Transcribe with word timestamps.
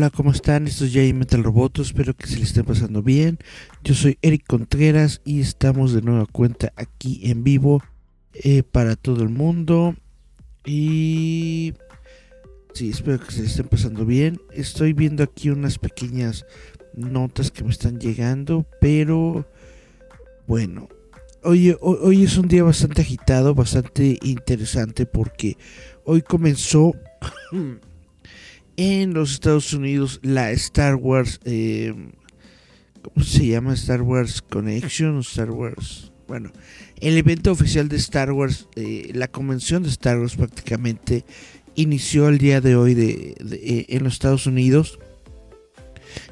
Hola, 0.00 0.08
¿cómo 0.08 0.30
están? 0.30 0.66
Esto 0.66 0.86
es 0.86 0.94
Jay 0.94 1.12
Metal 1.12 1.44
Roboto, 1.44 1.82
espero 1.82 2.14
que 2.14 2.26
se 2.26 2.38
les 2.38 2.48
esté 2.48 2.64
pasando 2.64 3.02
bien. 3.02 3.38
Yo 3.84 3.92
soy 3.92 4.16
Eric 4.22 4.46
Contreras 4.46 5.20
y 5.26 5.40
estamos 5.40 5.92
de 5.92 6.00
nueva 6.00 6.24
cuenta 6.24 6.72
aquí 6.74 7.20
en 7.24 7.44
vivo 7.44 7.82
eh, 8.32 8.62
para 8.62 8.96
todo 8.96 9.22
el 9.22 9.28
mundo. 9.28 9.94
Y 10.64 11.74
sí, 12.72 12.88
espero 12.88 13.20
que 13.20 13.30
se 13.30 13.42
les 13.42 13.50
esté 13.50 13.64
pasando 13.64 14.06
bien. 14.06 14.40
Estoy 14.52 14.94
viendo 14.94 15.22
aquí 15.22 15.50
unas 15.50 15.78
pequeñas 15.78 16.46
notas 16.94 17.50
que 17.50 17.62
me 17.62 17.70
están 17.70 18.00
llegando, 18.00 18.64
pero 18.80 19.46
bueno, 20.46 20.88
hoy, 21.42 21.76
hoy 21.82 22.24
es 22.24 22.38
un 22.38 22.48
día 22.48 22.62
bastante 22.62 23.02
agitado, 23.02 23.54
bastante 23.54 24.18
interesante 24.22 25.04
porque 25.04 25.58
hoy 26.04 26.22
comenzó 26.22 26.94
en 28.80 29.12
los 29.12 29.32
Estados 29.32 29.74
Unidos 29.74 30.20
la 30.22 30.52
Star 30.52 30.94
Wars, 30.94 31.38
eh, 31.44 31.92
¿cómo 33.02 33.26
se 33.26 33.46
llama? 33.46 33.74
Star 33.74 34.00
Wars 34.00 34.40
Connection, 34.40 35.18
Star 35.18 35.50
Wars. 35.50 36.12
Bueno, 36.26 36.50
el 36.98 37.18
evento 37.18 37.52
oficial 37.52 37.90
de 37.90 37.96
Star 37.96 38.32
Wars, 38.32 38.68
eh, 38.76 39.10
la 39.12 39.28
convención 39.28 39.82
de 39.82 39.90
Star 39.90 40.18
Wars 40.18 40.34
prácticamente 40.34 41.26
inició 41.74 42.28
el 42.28 42.38
día 42.38 42.62
de 42.62 42.74
hoy 42.74 42.94
de, 42.94 43.34
eh, 43.50 43.84
en 43.90 44.02
los 44.02 44.14
Estados 44.14 44.46
Unidos. 44.46 44.98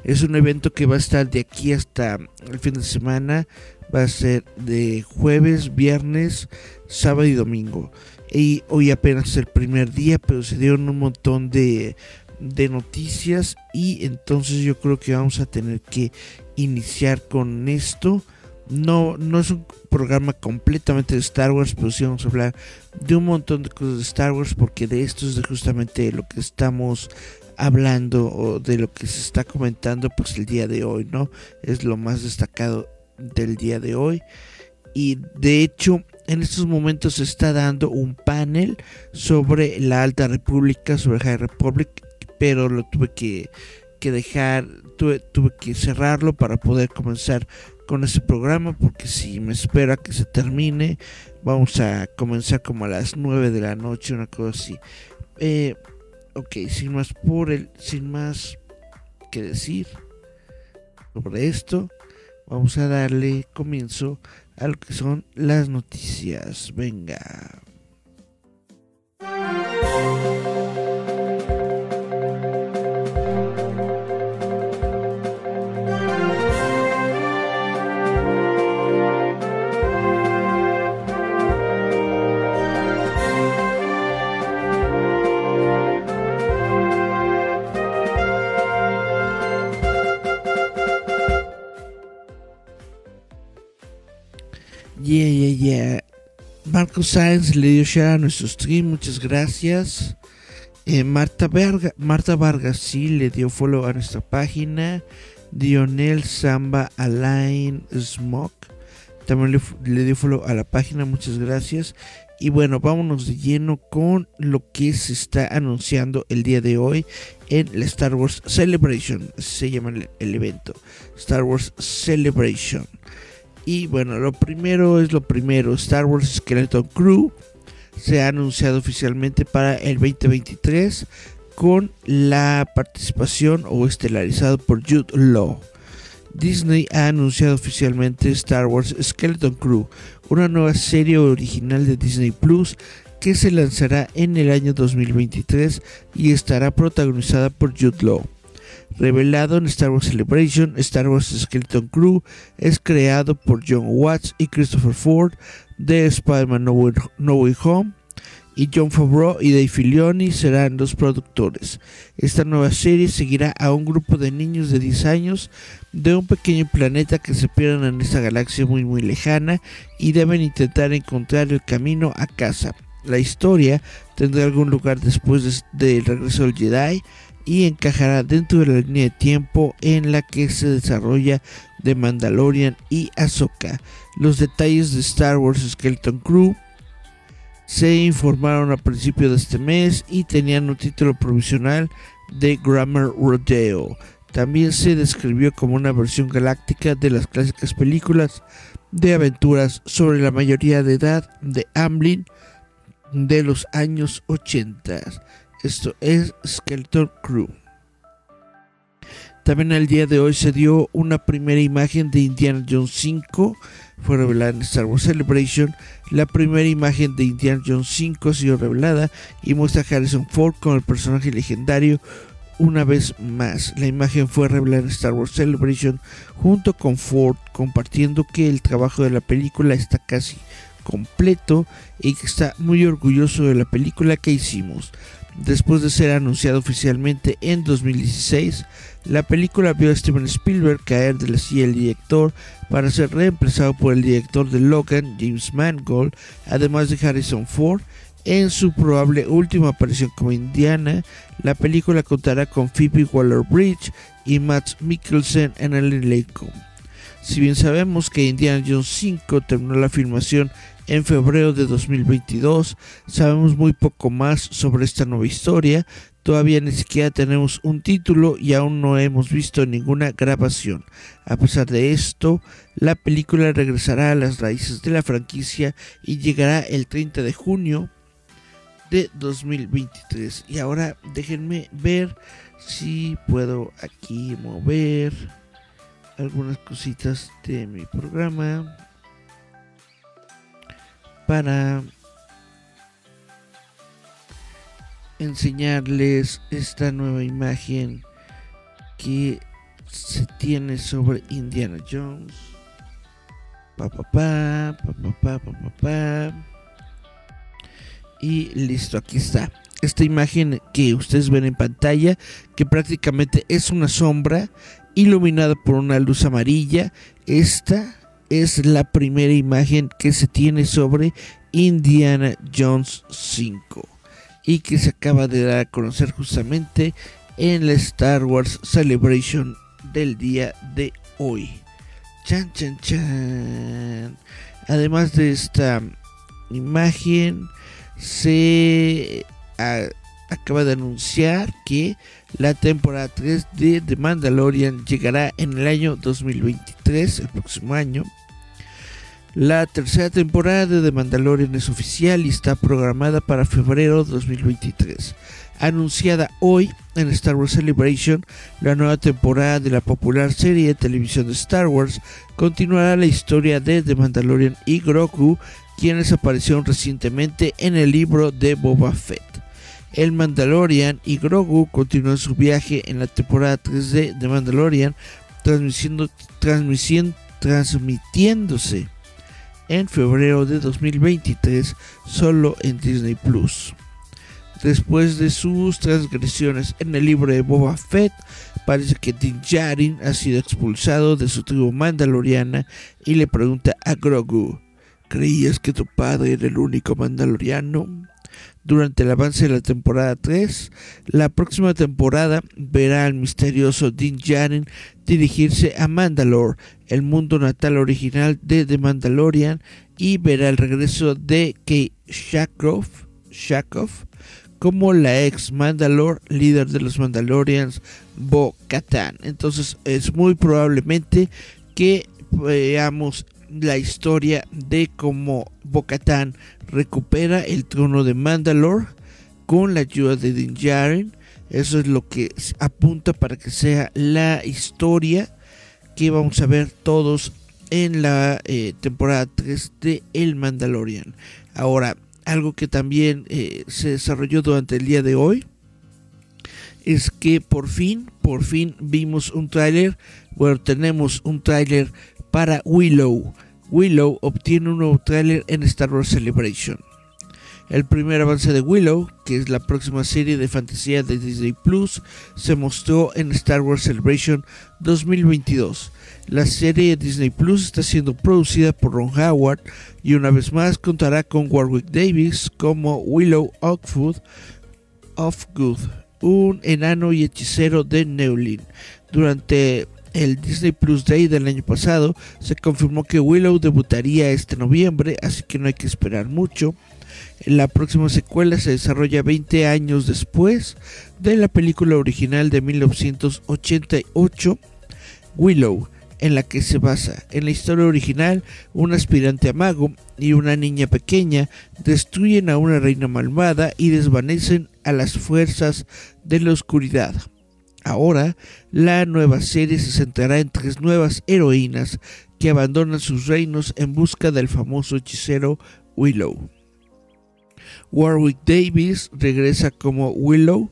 Es 0.03 0.23
un 0.23 0.35
evento 0.35 0.73
que 0.73 0.87
va 0.87 0.95
a 0.95 0.99
estar 0.99 1.29
de 1.29 1.41
aquí 1.41 1.71
hasta 1.71 2.17
el 2.51 2.57
fin 2.57 2.73
de 2.73 2.83
semana. 2.83 3.47
Va 3.93 4.03
a 4.03 4.07
ser 4.07 4.43
de 4.55 5.03
jueves, 5.03 5.75
viernes, 5.75 6.49
sábado 6.87 7.27
y 7.27 7.33
domingo. 7.33 7.91
Y 8.31 8.63
hoy 8.69 8.89
apenas 8.89 9.29
es 9.29 9.37
el 9.37 9.45
primer 9.45 9.91
día, 9.91 10.17
pero 10.17 10.41
se 10.41 10.57
dieron 10.57 10.89
un 10.89 10.99
montón 10.99 11.49
de 11.49 11.95
de 12.39 12.69
noticias 12.69 13.55
y 13.73 14.05
entonces 14.05 14.57
yo 14.63 14.79
creo 14.79 14.99
que 14.99 15.15
vamos 15.15 15.39
a 15.39 15.45
tener 15.45 15.81
que 15.81 16.11
iniciar 16.55 17.21
con 17.21 17.67
esto. 17.67 18.23
No, 18.69 19.17
no 19.17 19.39
es 19.39 19.49
un 19.49 19.65
programa 19.89 20.33
completamente 20.33 21.15
de 21.15 21.21
Star 21.21 21.51
Wars, 21.51 21.73
pero 21.73 21.89
sí 21.89 22.03
vamos 22.03 22.25
a 22.25 22.29
hablar 22.29 22.55
de 22.99 23.15
un 23.15 23.25
montón 23.25 23.63
de 23.63 23.69
cosas 23.69 23.95
de 23.97 24.03
Star 24.03 24.31
Wars 24.31 24.53
porque 24.53 24.85
de 24.85 25.01
esto 25.01 25.25
es 25.25 25.35
de 25.35 25.43
justamente 25.43 26.11
lo 26.11 26.23
que 26.27 26.39
estamos 26.39 27.09
hablando 27.57 28.31
o 28.31 28.59
de 28.59 28.77
lo 28.77 28.91
que 28.93 29.07
se 29.07 29.19
está 29.19 29.43
comentando 29.43 30.09
pues 30.15 30.37
el 30.37 30.45
día 30.45 30.67
de 30.67 30.83
hoy, 30.83 31.05
¿no? 31.05 31.29
Es 31.61 31.83
lo 31.83 31.97
más 31.97 32.23
destacado 32.23 32.87
del 33.17 33.55
día 33.55 33.79
de 33.79 33.95
hoy. 33.95 34.21
Y 34.93 35.19
de 35.35 35.61
hecho, 35.61 36.03
en 36.27 36.41
estos 36.41 36.65
momentos 36.65 37.15
se 37.15 37.23
está 37.23 37.53
dando 37.53 37.89
un 37.89 38.15
panel 38.15 38.77
sobre 39.13 39.79
la 39.79 40.03
Alta 40.03 40.27
República, 40.27 40.97
sobre 40.97 41.19
High 41.19 41.37
Republic, 41.37 41.89
pero 42.39 42.69
lo 42.69 42.83
tuve 42.83 43.11
que, 43.13 43.49
que 43.99 44.11
dejar, 44.11 44.65
tuve, 44.97 45.19
tuve, 45.19 45.51
que 45.59 45.73
cerrarlo 45.73 46.33
para 46.33 46.57
poder 46.57 46.89
comenzar 46.89 47.47
con 47.87 48.03
este 48.03 48.21
programa, 48.21 48.77
porque 48.77 49.07
si 49.07 49.39
me 49.39 49.53
espera 49.53 49.97
que 49.97 50.13
se 50.13 50.25
termine, 50.25 50.97
vamos 51.43 51.79
a 51.79 52.07
comenzar 52.07 52.61
como 52.61 52.85
a 52.85 52.87
las 52.87 53.15
9 53.15 53.51
de 53.51 53.61
la 53.61 53.75
noche, 53.75 54.13
una 54.13 54.27
cosa 54.27 54.57
así. 54.57 54.77
Eh, 55.37 55.75
ok, 56.33 56.69
sin 56.69 56.93
más 56.93 57.13
por 57.13 57.51
el, 57.51 57.69
sin 57.77 58.11
más 58.11 58.57
que 59.31 59.41
decir 59.41 59.87
sobre 61.13 61.47
esto, 61.47 61.89
vamos 62.47 62.77
a 62.77 62.87
darle 62.87 63.45
comienzo 63.53 64.19
a 64.57 64.67
lo 64.67 64.75
que 64.75 64.93
son 64.93 65.25
las 65.35 65.69
noticias. 65.69 66.73
Venga. 66.75 67.61
Yeah, 95.01 95.27
yeah, 95.27 95.55
yeah. 95.55 96.01
Marco 96.65 97.03
Sáenz 97.03 97.55
le 97.55 97.67
dio 97.67 97.83
share 97.83 98.15
a 98.15 98.17
nuestro 98.17 98.47
stream, 98.47 98.89
muchas 98.89 99.19
gracias. 99.19 100.17
Eh, 100.85 101.03
Marta, 101.03 101.49
Marta 101.97 102.35
Vargas 102.35 102.79
sí 102.79 103.07
le 103.07 103.29
dio 103.29 103.49
follow 103.49 103.85
a 103.85 103.93
nuestra 103.93 104.21
página. 104.21 105.03
Dionel 105.51 106.23
Samba 106.23 106.91
Alain 106.97 107.87
Smoke 107.97 108.67
también 109.29 109.61
le, 109.83 110.05
dio 110.05 110.15
follow 110.15 110.43
a 110.45 110.55
la 110.55 110.63
página, 110.63 111.05
muchas 111.05 111.37
gracias. 111.37 111.93
Y 112.39 112.49
bueno, 112.49 112.79
vámonos 112.79 113.27
de 113.27 113.37
lleno 113.37 113.77
con 113.77 114.27
lo 114.39 114.71
que 114.71 114.91
se 114.93 115.13
está 115.13 115.47
anunciando 115.47 116.25
el 116.29 116.41
día 116.41 116.61
de 116.61 116.79
hoy 116.79 117.05
en 117.49 117.69
la 117.77 117.85
Star 117.85 118.15
Wars 118.15 118.41
Celebration, 118.47 119.31
se 119.37 119.69
llama 119.69 119.93
el 120.19 120.35
evento. 120.35 120.73
Star 121.15 121.43
Wars 121.43 121.73
Celebration. 121.77 122.87
Y 123.65 123.87
bueno, 123.87 124.19
lo 124.19 124.31
primero 124.31 125.01
es 125.01 125.11
lo 125.11 125.21
primero. 125.21 125.73
Star 125.73 126.05
Wars 126.05 126.35
Skeleton 126.35 126.83
Crew 126.93 127.31
se 127.97 128.21
ha 128.21 128.29
anunciado 128.29 128.77
oficialmente 128.77 129.45
para 129.45 129.75
el 129.75 129.99
2023 129.99 131.05
con 131.55 131.91
la 132.05 132.67
participación 132.73 133.65
o 133.67 133.85
estelarizado 133.85 134.57
por 134.57 134.81
Jude 134.81 135.13
Law. 135.13 135.59
Disney 136.33 136.87
ha 136.93 137.07
anunciado 137.07 137.55
oficialmente 137.55 138.31
Star 138.31 138.67
Wars 138.67 138.95
Skeleton 139.01 139.55
Crew, 139.55 139.87
una 140.29 140.47
nueva 140.47 140.73
serie 140.73 141.17
original 141.17 141.85
de 141.85 141.97
Disney 141.97 142.31
Plus 142.31 142.77
que 143.19 143.35
se 143.35 143.51
lanzará 143.51 144.07
en 144.13 144.37
el 144.37 144.51
año 144.51 144.73
2023 144.73 145.81
y 146.15 146.31
estará 146.31 146.71
protagonizada 146.71 147.49
por 147.49 147.71
Jude 147.71 148.05
Law. 148.05 148.25
Revelado 148.99 149.55
en 149.55 149.65
Star 149.67 149.91
Wars 149.91 150.07
Celebration, 150.07 150.73
Star 150.77 151.07
Wars 151.07 151.27
Skeleton 151.27 151.87
Crew 151.87 152.21
es 152.57 152.79
creado 152.79 153.33
por 153.33 153.63
John 153.65 153.85
Watts 153.85 154.35
y 154.37 154.47
Christopher 154.47 154.93
Ford 154.93 155.33
de 155.77 156.05
Spider-Man 156.05 156.65
no, 156.65 156.73
Way, 156.73 157.55
Home 157.63 157.93
y 158.57 158.69
John 158.73 158.91
Favreau 158.91 159.37
y 159.39 159.53
Dave 159.53 159.69
Filoni 159.69 160.33
serán 160.33 160.75
los 160.75 160.95
productores. 160.95 161.79
Esta 162.17 162.43
nueva 162.43 162.71
serie 162.71 163.07
seguirá 163.07 163.53
a 163.57 163.71
un 163.71 163.85
grupo 163.85 164.17
de 164.17 164.31
niños 164.31 164.69
de 164.69 164.79
10 164.79 165.05
años 165.05 165.49
de 165.93 166.17
un 166.17 166.27
pequeño 166.27 166.67
planeta 166.69 167.19
que 167.19 167.33
se 167.33 167.47
pierden 167.47 167.85
en 167.85 168.01
esta 168.01 168.19
galaxia 168.19 168.65
muy 168.65 168.83
muy 168.83 169.01
lejana 169.01 169.61
y 169.97 170.11
deben 170.11 170.41
intentar 170.41 170.91
encontrar 170.91 171.53
el 171.53 171.63
camino 171.63 172.11
a 172.17 172.27
casa. 172.27 172.75
La 173.05 173.17
historia 173.17 173.81
tendrá 174.15 174.43
algún 174.43 174.69
lugar 174.69 174.99
después 174.99 175.63
del 175.71 176.01
de 176.03 176.03
regreso 176.05 176.43
del 176.43 176.53
Jedi 176.53 177.01
y 177.49 177.65
encajará 177.65 178.21
dentro 178.21 178.59
de 178.59 178.67
la 178.67 178.79
línea 178.81 179.05
de 179.05 179.09
tiempo 179.09 179.75
en 179.81 180.11
la 180.11 180.21
que 180.21 180.49
se 180.49 180.67
desarrolla 180.67 181.41
The 181.83 181.95
Mandalorian 181.95 182.77
y 182.91 183.09
Ahsoka. 183.17 183.81
Los 184.17 184.37
detalles 184.37 184.93
de 184.93 184.99
Star 184.99 185.39
Wars 185.39 185.67
Skeleton 185.67 186.19
Crew 186.19 186.55
se 187.65 187.95
informaron 187.95 188.71
a 188.71 188.77
principios 188.77 189.31
de 189.31 189.37
este 189.37 189.57
mes 189.57 190.05
y 190.07 190.25
tenían 190.25 190.69
un 190.69 190.75
título 190.75 191.15
provisional 191.15 191.89
de 192.31 192.59
Grammar 192.63 193.09
Rodeo. 193.19 193.97
También 194.31 194.71
se 194.71 194.95
describió 194.95 195.51
como 195.51 195.73
una 195.73 195.91
versión 195.91 196.29
galáctica 196.29 196.93
de 196.93 197.09
las 197.09 197.25
clásicas 197.25 197.73
películas 197.73 198.43
de 198.91 199.15
aventuras 199.15 199.81
sobre 199.87 200.19
la 200.19 200.29
mayoría 200.29 200.83
de 200.83 200.93
edad 200.93 201.27
de 201.41 201.65
Amblin 201.73 202.25
de 203.11 203.41
los 203.41 203.65
años 203.73 204.21
80. 204.27 205.01
Esto 205.61 205.93
es 205.99 206.33
Skeleton 206.47 207.11
Crew. 207.21 207.49
También 209.43 209.73
el 209.73 209.87
día 209.87 210.05
de 210.05 210.17
hoy 210.17 210.33
se 210.33 210.53
dio 210.53 210.87
una 210.93 211.25
primera 211.25 211.59
imagen 211.59 212.11
de 212.11 212.21
Indiana 212.21 212.65
Jones 212.69 212.91
5, 212.93 213.57
fue 214.01 214.15
revelada 214.15 214.51
en 214.51 214.61
Star 214.61 214.85
Wars 214.85 215.03
Celebration. 215.03 215.75
La 216.11 216.25
primera 216.25 216.65
imagen 216.65 217.17
de 217.17 217.25
Indiana 217.25 217.61
Jones 217.65 217.89
5 217.89 218.29
ha 218.29 218.33
sido 218.33 218.55
revelada 218.55 219.11
y 219.43 219.53
muestra 219.53 219.81
a 219.81 219.95
Harrison 219.95 220.25
Ford 220.29 220.53
como 220.61 220.75
el 220.75 220.81
personaje 220.81 221.29
legendario 221.29 221.99
una 222.57 222.85
vez 222.85 223.15
más. 223.19 223.73
La 223.77 223.87
imagen 223.87 224.29
fue 224.29 224.47
revelada 224.47 224.83
en 224.83 224.89
Star 224.89 225.11
Wars 225.11 225.31
Celebration 225.31 225.99
junto 226.35 226.71
con 226.71 226.95
Ford, 226.95 227.35
compartiendo 227.51 228.23
que 228.23 228.47
el 228.47 228.61
trabajo 228.61 229.03
de 229.03 229.09
la 229.09 229.19
película 229.19 229.73
está 229.73 229.97
casi 229.97 230.37
completo 230.83 231.65
y 231.99 232.15
que 232.15 232.25
está 232.25 232.53
muy 232.57 232.85
orgulloso 232.85 233.43
de 233.43 233.55
la 233.55 233.65
película 233.65 234.15
que 234.15 234.31
hicimos. 234.31 234.91
Después 235.45 235.81
de 235.81 235.89
ser 235.89 236.11
anunciado 236.11 236.59
oficialmente 236.59 237.37
en 237.41 237.63
2016, 237.63 238.65
la 239.05 239.23
película 239.23 239.73
vio 239.73 239.89
a 239.89 239.95
Steven 239.95 240.25
Spielberg 240.25 240.83
caer 240.83 241.17
de 241.17 241.29
la 241.29 241.37
silla 241.37 241.61
del 241.61 241.75
director 241.75 242.33
para 242.69 242.91
ser 242.91 243.11
reemplazado 243.11 243.73
por 243.73 243.93
el 243.93 244.01
director 244.01 244.49
de 244.49 244.59
Logan, 244.59 245.15
James 245.17 245.53
Mangold, 245.53 246.13
además 246.45 246.89
de 246.89 247.07
Harrison 247.07 247.47
Ford. 247.47 247.81
En 248.25 248.49
su 248.49 248.73
probable 248.73 249.27
última 249.27 249.69
aparición 249.69 250.11
como 250.15 250.33
Indiana, 250.33 251.03
la 251.41 251.55
película 251.55 252.03
contará 252.03 252.45
con 252.45 252.69
Phoebe 252.69 253.05
Waller-Bridge 253.05 253.93
y 254.25 254.39
Matt 254.39 254.79
Mikkelsen 254.81 255.53
en 255.57 255.73
el 255.73 255.93
elenco. 255.93 256.47
Si 257.21 257.39
bien 257.39 257.55
sabemos 257.55 258.09
que 258.09 258.27
Indiana 258.27 258.63
Jones 258.67 258.87
5 258.87 259.41
terminó 259.41 259.75
la 259.75 259.89
filmación 259.89 260.51
en 260.89 261.05
febrero 261.05 261.53
de 261.53 261.67
2022. 261.67 262.75
Sabemos 263.07 263.55
muy 263.55 263.73
poco 263.73 264.09
más 264.09 264.41
sobre 264.41 264.85
esta 264.85 265.05
nueva 265.05 265.27
historia. 265.27 265.85
Todavía 266.23 266.59
ni 266.61 266.71
siquiera 266.71 267.11
tenemos 267.11 267.59
un 267.63 267.81
título 267.81 268.37
y 268.39 268.53
aún 268.53 268.81
no 268.81 268.97
hemos 268.97 269.29
visto 269.29 269.65
ninguna 269.67 270.11
grabación. 270.11 270.83
A 271.25 271.37
pesar 271.37 271.67
de 271.67 271.91
esto, 271.91 272.41
la 272.75 272.95
película 272.95 273.53
regresará 273.53 274.11
a 274.11 274.15
las 274.15 274.39
raíces 274.39 274.81
de 274.81 274.89
la 274.89 275.03
franquicia 275.03 275.75
y 276.03 276.17
llegará 276.17 276.59
el 276.61 276.87
30 276.87 277.21
de 277.21 277.33
junio 277.33 277.89
de 278.89 279.11
2023. 279.13 280.45
Y 280.47 280.57
ahora 280.57 280.97
déjenme 281.13 281.69
ver 281.71 282.15
si 282.57 283.15
puedo 283.27 283.71
aquí 283.83 284.35
mover 284.41 285.13
algunas 286.17 286.57
cositas 286.57 287.31
de 287.45 287.67
mi 287.67 287.85
programa 287.85 288.88
para 291.29 291.83
enseñarles 295.19 296.41
esta 296.49 296.91
nueva 296.91 297.23
imagen 297.23 298.01
que 298.97 299.39
se 299.85 300.25
tiene 300.39 300.79
sobre 300.79 301.21
Indiana 301.29 301.77
Jones. 301.87 302.33
Pa, 303.77 303.89
pa, 303.89 304.01
pa, 304.11 304.77
pa, 305.21 305.37
pa, 305.37 305.73
pa, 305.79 306.33
Y 308.21 308.49
listo, 308.55 308.97
aquí 308.97 309.17
está. 309.17 309.51
Esta 309.83 310.03
imagen 310.03 310.59
que 310.73 310.95
ustedes 310.95 311.29
ven 311.29 311.45
en 311.45 311.53
pantalla, 311.53 312.17
que 312.55 312.65
prácticamente 312.65 313.45
es 313.49 313.69
una 313.69 313.87
sombra 313.87 314.49
iluminada 314.95 315.53
por 315.63 315.75
una 315.75 315.99
luz 315.99 316.25
amarilla. 316.25 316.91
Esta 317.27 317.98
es 318.29 318.65
la 318.65 318.83
primera 318.83 319.33
imagen 319.33 319.89
que 319.99 320.13
se 320.13 320.27
tiene 320.27 320.65
sobre 320.65 321.13
Indiana 321.51 322.35
Jones 322.55 323.03
5 323.09 323.87
y 324.45 324.59
que 324.59 324.77
se 324.77 324.89
acaba 324.89 325.27
de 325.27 325.43
dar 325.43 325.59
a 325.59 325.65
conocer 325.65 326.11
justamente 326.11 326.93
en 327.37 327.67
la 327.67 327.73
Star 327.73 328.25
Wars 328.25 328.59
Celebration 328.63 329.55
del 329.93 330.17
día 330.17 330.53
de 330.75 330.93
hoy. 331.17 331.49
Chan, 332.25 332.51
chan, 332.53 332.77
chan. 332.79 334.17
Además 334.67 335.13
de 335.13 335.31
esta 335.31 335.81
imagen, 336.51 337.47
se 337.97 339.25
acaba 340.29 340.63
de 340.63 340.73
anunciar 340.73 341.53
que 341.65 341.97
la 342.37 342.53
temporada 342.53 343.07
3 343.07 343.47
de 343.53 343.81
The 343.81 343.95
Mandalorian 343.95 344.85
llegará 344.85 345.33
en 345.37 345.57
el 345.57 345.67
año 345.67 345.95
2023, 345.95 347.19
el 347.19 347.27
próximo 347.29 347.73
año. 347.73 348.03
La 349.35 349.65
tercera 349.65 350.09
temporada 350.09 350.65
de 350.65 350.81
The 350.81 350.91
Mandalorian 350.91 351.53
es 351.55 351.69
oficial 351.69 352.25
y 352.25 352.29
está 352.29 352.55
programada 352.55 353.21
para 353.21 353.45
febrero 353.45 354.03
2023. 354.03 355.15
Anunciada 355.59 356.31
hoy 356.39 356.71
en 356.95 357.09
Star 357.09 357.35
Wars 357.35 357.51
Celebration, 357.51 358.25
la 358.61 358.75
nueva 358.75 358.97
temporada 358.97 359.59
de 359.59 359.69
la 359.69 359.81
popular 359.81 360.33
serie 360.33 360.67
de 360.67 360.75
televisión 360.75 361.27
de 361.27 361.33
Star 361.33 361.67
Wars 361.67 362.01
continuará 362.35 362.95
la 362.95 363.05
historia 363.05 363.59
de 363.59 363.83
The 363.83 363.95
Mandalorian 363.95 364.55
y 364.65 364.79
Grogu, 364.79 365.37
quienes 365.77 366.11
aparecieron 366.11 366.65
recientemente 366.65 367.53
en 367.57 367.75
el 367.75 367.91
libro 367.91 368.31
de 368.31 368.55
Boba 368.55 368.93
Fett. 368.93 369.28
El 369.93 370.11
Mandalorian 370.11 370.99
y 371.03 371.17
Grogu 371.17 371.69
continúan 371.71 372.17
su 372.17 372.35
viaje 372.35 372.89
en 372.89 372.99
la 372.99 373.07
temporada 373.07 373.57
3 373.57 374.19
de 374.19 374.27
Mandalorian, 374.27 374.95
transmitiéndose 376.39 378.87
en 379.67 379.87
febrero 379.87 380.45
de 380.45 380.59
2023 380.59 381.75
solo 382.05 382.55
en 382.61 382.79
Disney 382.79 383.15
Plus. 383.15 383.73
Después 384.61 385.17
de 385.17 385.29
sus 385.29 385.79
transgresiones 385.79 386.75
en 386.79 386.93
el 386.93 387.05
libro 387.05 387.31
de 387.31 387.41
Boba 387.41 387.77
Fett, 387.77 388.11
parece 388.65 388.95
que 388.95 389.13
Din 389.13 389.39
Djarin 389.41 389.97
ha 390.03 390.13
sido 390.13 390.39
expulsado 390.39 391.15
de 391.15 391.29
su 391.29 391.43
tribu 391.43 391.71
mandaloriana 391.71 392.67
y 393.05 393.15
le 393.15 393.25
pregunta 393.25 393.75
a 393.85 393.95
Grogu, 393.95 394.59
¿creías 395.07 395.59
que 395.59 395.71
tu 395.71 395.85
padre 395.85 396.33
era 396.33 396.47
el 396.47 396.57
único 396.57 396.95
mandaloriano? 396.95 397.87
Durante 398.63 399.03
el 399.03 399.11
avance 399.11 399.47
de 399.47 399.53
la 399.53 399.61
temporada 399.61 400.15
3, 400.15 400.71
la 401.07 401.29
próxima 401.29 401.73
temporada 401.73 402.41
verá 402.55 403.05
al 403.05 403.13
misterioso 403.13 403.89
Din 403.89 404.17
Djarin 404.17 404.65
dirigirse 405.05 405.73
a 405.77 405.87
Mandalore, 405.87 406.57
el 406.87 407.01
mundo 407.01 407.39
natal 407.39 407.77
original 407.77 408.37
de 408.41 408.65
The 408.65 408.77
Mandalorian, 408.77 409.61
y 409.97 410.17
verá 410.17 410.49
el 410.49 410.57
regreso 410.57 411.15
de 411.15 411.55
Kay 411.65 411.93
Shakov, 412.07 412.85
Shakov 413.31 413.89
como 414.59 414.93
la 414.93 415.25
ex 415.25 415.51
Mandalore, 415.51 416.19
líder 416.27 416.67
de 416.67 416.81
los 416.81 416.99
Mandalorians, 416.99 417.81
Bo 418.17 418.55
Katan. 418.67 419.17
Entonces 419.23 419.77
es 419.85 420.13
muy 420.13 420.35
probablemente 420.35 421.29
que 421.75 422.07
veamos 422.31 423.25
la 423.49 423.77
historia 423.77 424.43
de 424.51 424.89
cómo 424.95 425.51
Bo-Katan 425.63 426.35
recupera 426.67 427.41
el 427.41 427.65
trono 427.65 428.03
de 428.03 428.13
Mandalore 428.13 428.87
con 429.45 429.73
la 429.73 429.81
ayuda 429.81 430.15
de 430.15 430.33
Din 430.33 430.53
Djarin. 430.53 431.13
Eso 431.49 431.79
es 431.79 431.87
lo 431.87 432.07
que 432.07 432.29
apunta 432.59 433.13
para 433.13 433.35
que 433.35 433.49
sea 433.49 433.91
la 433.95 434.45
historia 434.45 435.35
que 435.95 436.11
vamos 436.11 436.39
a 436.41 436.45
ver 436.45 436.69
todos 436.69 437.33
en 437.71 438.01
la 438.01 438.39
eh, 438.45 438.73
temporada 438.79 439.25
3 439.25 439.73
de 439.81 440.03
El 440.13 440.35
Mandalorian. 440.35 441.15
Ahora, 441.55 441.97
algo 442.25 442.53
que 442.53 442.67
también 442.67 443.25
eh, 443.29 443.63
se 443.67 443.89
desarrolló 443.89 444.41
durante 444.41 444.75
el 444.75 444.85
día 444.85 445.01
de 445.01 445.15
hoy 445.15 445.45
es 446.85 447.11
que 447.11 447.41
por 447.41 447.67
fin, 447.67 448.09
por 448.21 448.43
fin 448.43 448.75
vimos 448.79 449.31
un 449.31 449.49
tráiler, 449.49 449.97
bueno, 450.35 450.59
tenemos 450.59 451.21
un 451.23 451.41
tráiler 451.41 451.91
para 452.31 452.61
Willow. 452.65 453.33
Willow 453.69 454.17
obtiene 454.21 454.69
un 454.69 454.79
nuevo 454.79 454.99
tráiler 454.99 455.43
en 455.47 455.63
Star 455.63 455.93
Wars 455.93 456.09
Celebration. 456.09 456.79
El 457.69 457.85
primer 457.85 458.19
avance 458.19 458.51
de 458.51 458.61
Willow, 458.61 459.09
que 459.25 459.35
es 459.35 459.47
la 459.47 459.59
próxima 459.59 460.03
serie 460.03 460.37
de 460.37 460.47
fantasía 460.47 461.03
de 461.03 461.19
Disney 461.19 461.53
Plus, 461.53 462.01
se 462.35 462.55
mostró 462.55 463.11
en 463.15 463.31
Star 463.31 463.61
Wars 463.61 463.83
Celebration 463.83 464.43
2022. 464.79 465.91
La 466.25 466.47
serie 466.47 466.95
de 466.95 467.05
Disney 467.05 467.29
Plus 467.29 467.65
está 467.65 467.83
siendo 467.83 468.15
producida 468.15 468.71
por 468.71 468.93
Ron 468.93 469.11
Howard 469.19 469.59
y 470.01 470.15
una 470.15 470.31
vez 470.31 470.51
más 470.51 470.79
contará 470.79 471.21
con 471.21 471.45
Warwick 471.47 471.91
Davis 471.91 472.49
como 472.57 472.97
Willow 473.01 473.51
Oakwood 473.61 474.17
of 475.13 475.45
Good, 475.53 475.79
un 476.21 476.61
enano 476.63 477.13
y 477.13 477.23
hechicero 477.23 477.83
de 477.83 478.03
Neulin. 478.03 478.61
Durante 479.11 479.87
el 480.13 480.37
Disney 480.37 480.71
Plus 480.71 481.05
Day 481.05 481.27
del 481.27 481.47
año 481.47 481.63
pasado 481.63 482.15
se 482.39 482.55
confirmó 482.55 483.03
que 483.03 483.19
Willow 483.19 483.59
debutaría 483.59 484.31
este 484.31 484.55
noviembre, 484.55 485.17
así 485.21 485.43
que 485.43 485.59
no 485.59 485.67
hay 485.67 485.73
que 485.73 485.87
esperar 485.87 486.27
mucho. 486.27 486.75
La 487.45 487.67
próxima 487.67 488.09
secuela 488.09 488.59
se 488.59 488.71
desarrolla 488.71 489.23
20 489.23 489.67
años 489.67 490.07
después 490.07 490.77
de 491.19 491.37
la 491.37 491.47
película 491.47 491.97
original 491.97 492.49
de 492.49 492.61
1988, 492.61 494.59
Willow, 495.37 495.89
en 496.19 496.35
la 496.35 496.43
que 496.43 496.61
se 496.61 496.77
basa. 496.77 497.25
En 497.31 497.45
la 497.45 497.51
historia 497.51 497.85
original, 497.85 498.43
un 498.73 498.93
aspirante 498.93 499.49
a 499.49 499.53
mago 499.53 499.93
y 500.17 500.33
una 500.33 500.55
niña 500.55 500.87
pequeña 500.87 501.49
destruyen 501.83 502.49
a 502.49 502.57
una 502.57 502.79
reina 502.79 503.07
malvada 503.07 503.71
y 503.77 503.89
desvanecen 503.89 504.69
a 504.83 504.91
las 504.91 505.17
fuerzas 505.17 505.85
de 506.23 506.41
la 506.41 506.51
oscuridad. 506.51 507.15
Ahora, 507.83 508.35
la 508.71 509.05
nueva 509.05 509.41
serie 509.41 509.79
se 509.79 509.91
centrará 509.91 510.39
en 510.39 510.49
tres 510.49 510.81
nuevas 510.81 511.23
heroínas 511.27 511.99
que 512.39 512.49
abandonan 512.49 512.99
sus 512.99 513.27
reinos 513.27 513.73
en 513.77 513.93
busca 513.93 514.31
del 514.31 514.47
famoso 514.47 514.95
hechicero 514.95 515.59
Willow. 515.95 516.49
Warwick 517.91 518.37
Davis 518.45 519.09
regresa 519.13 519.71
como 519.71 520.11
Willow, 520.11 520.71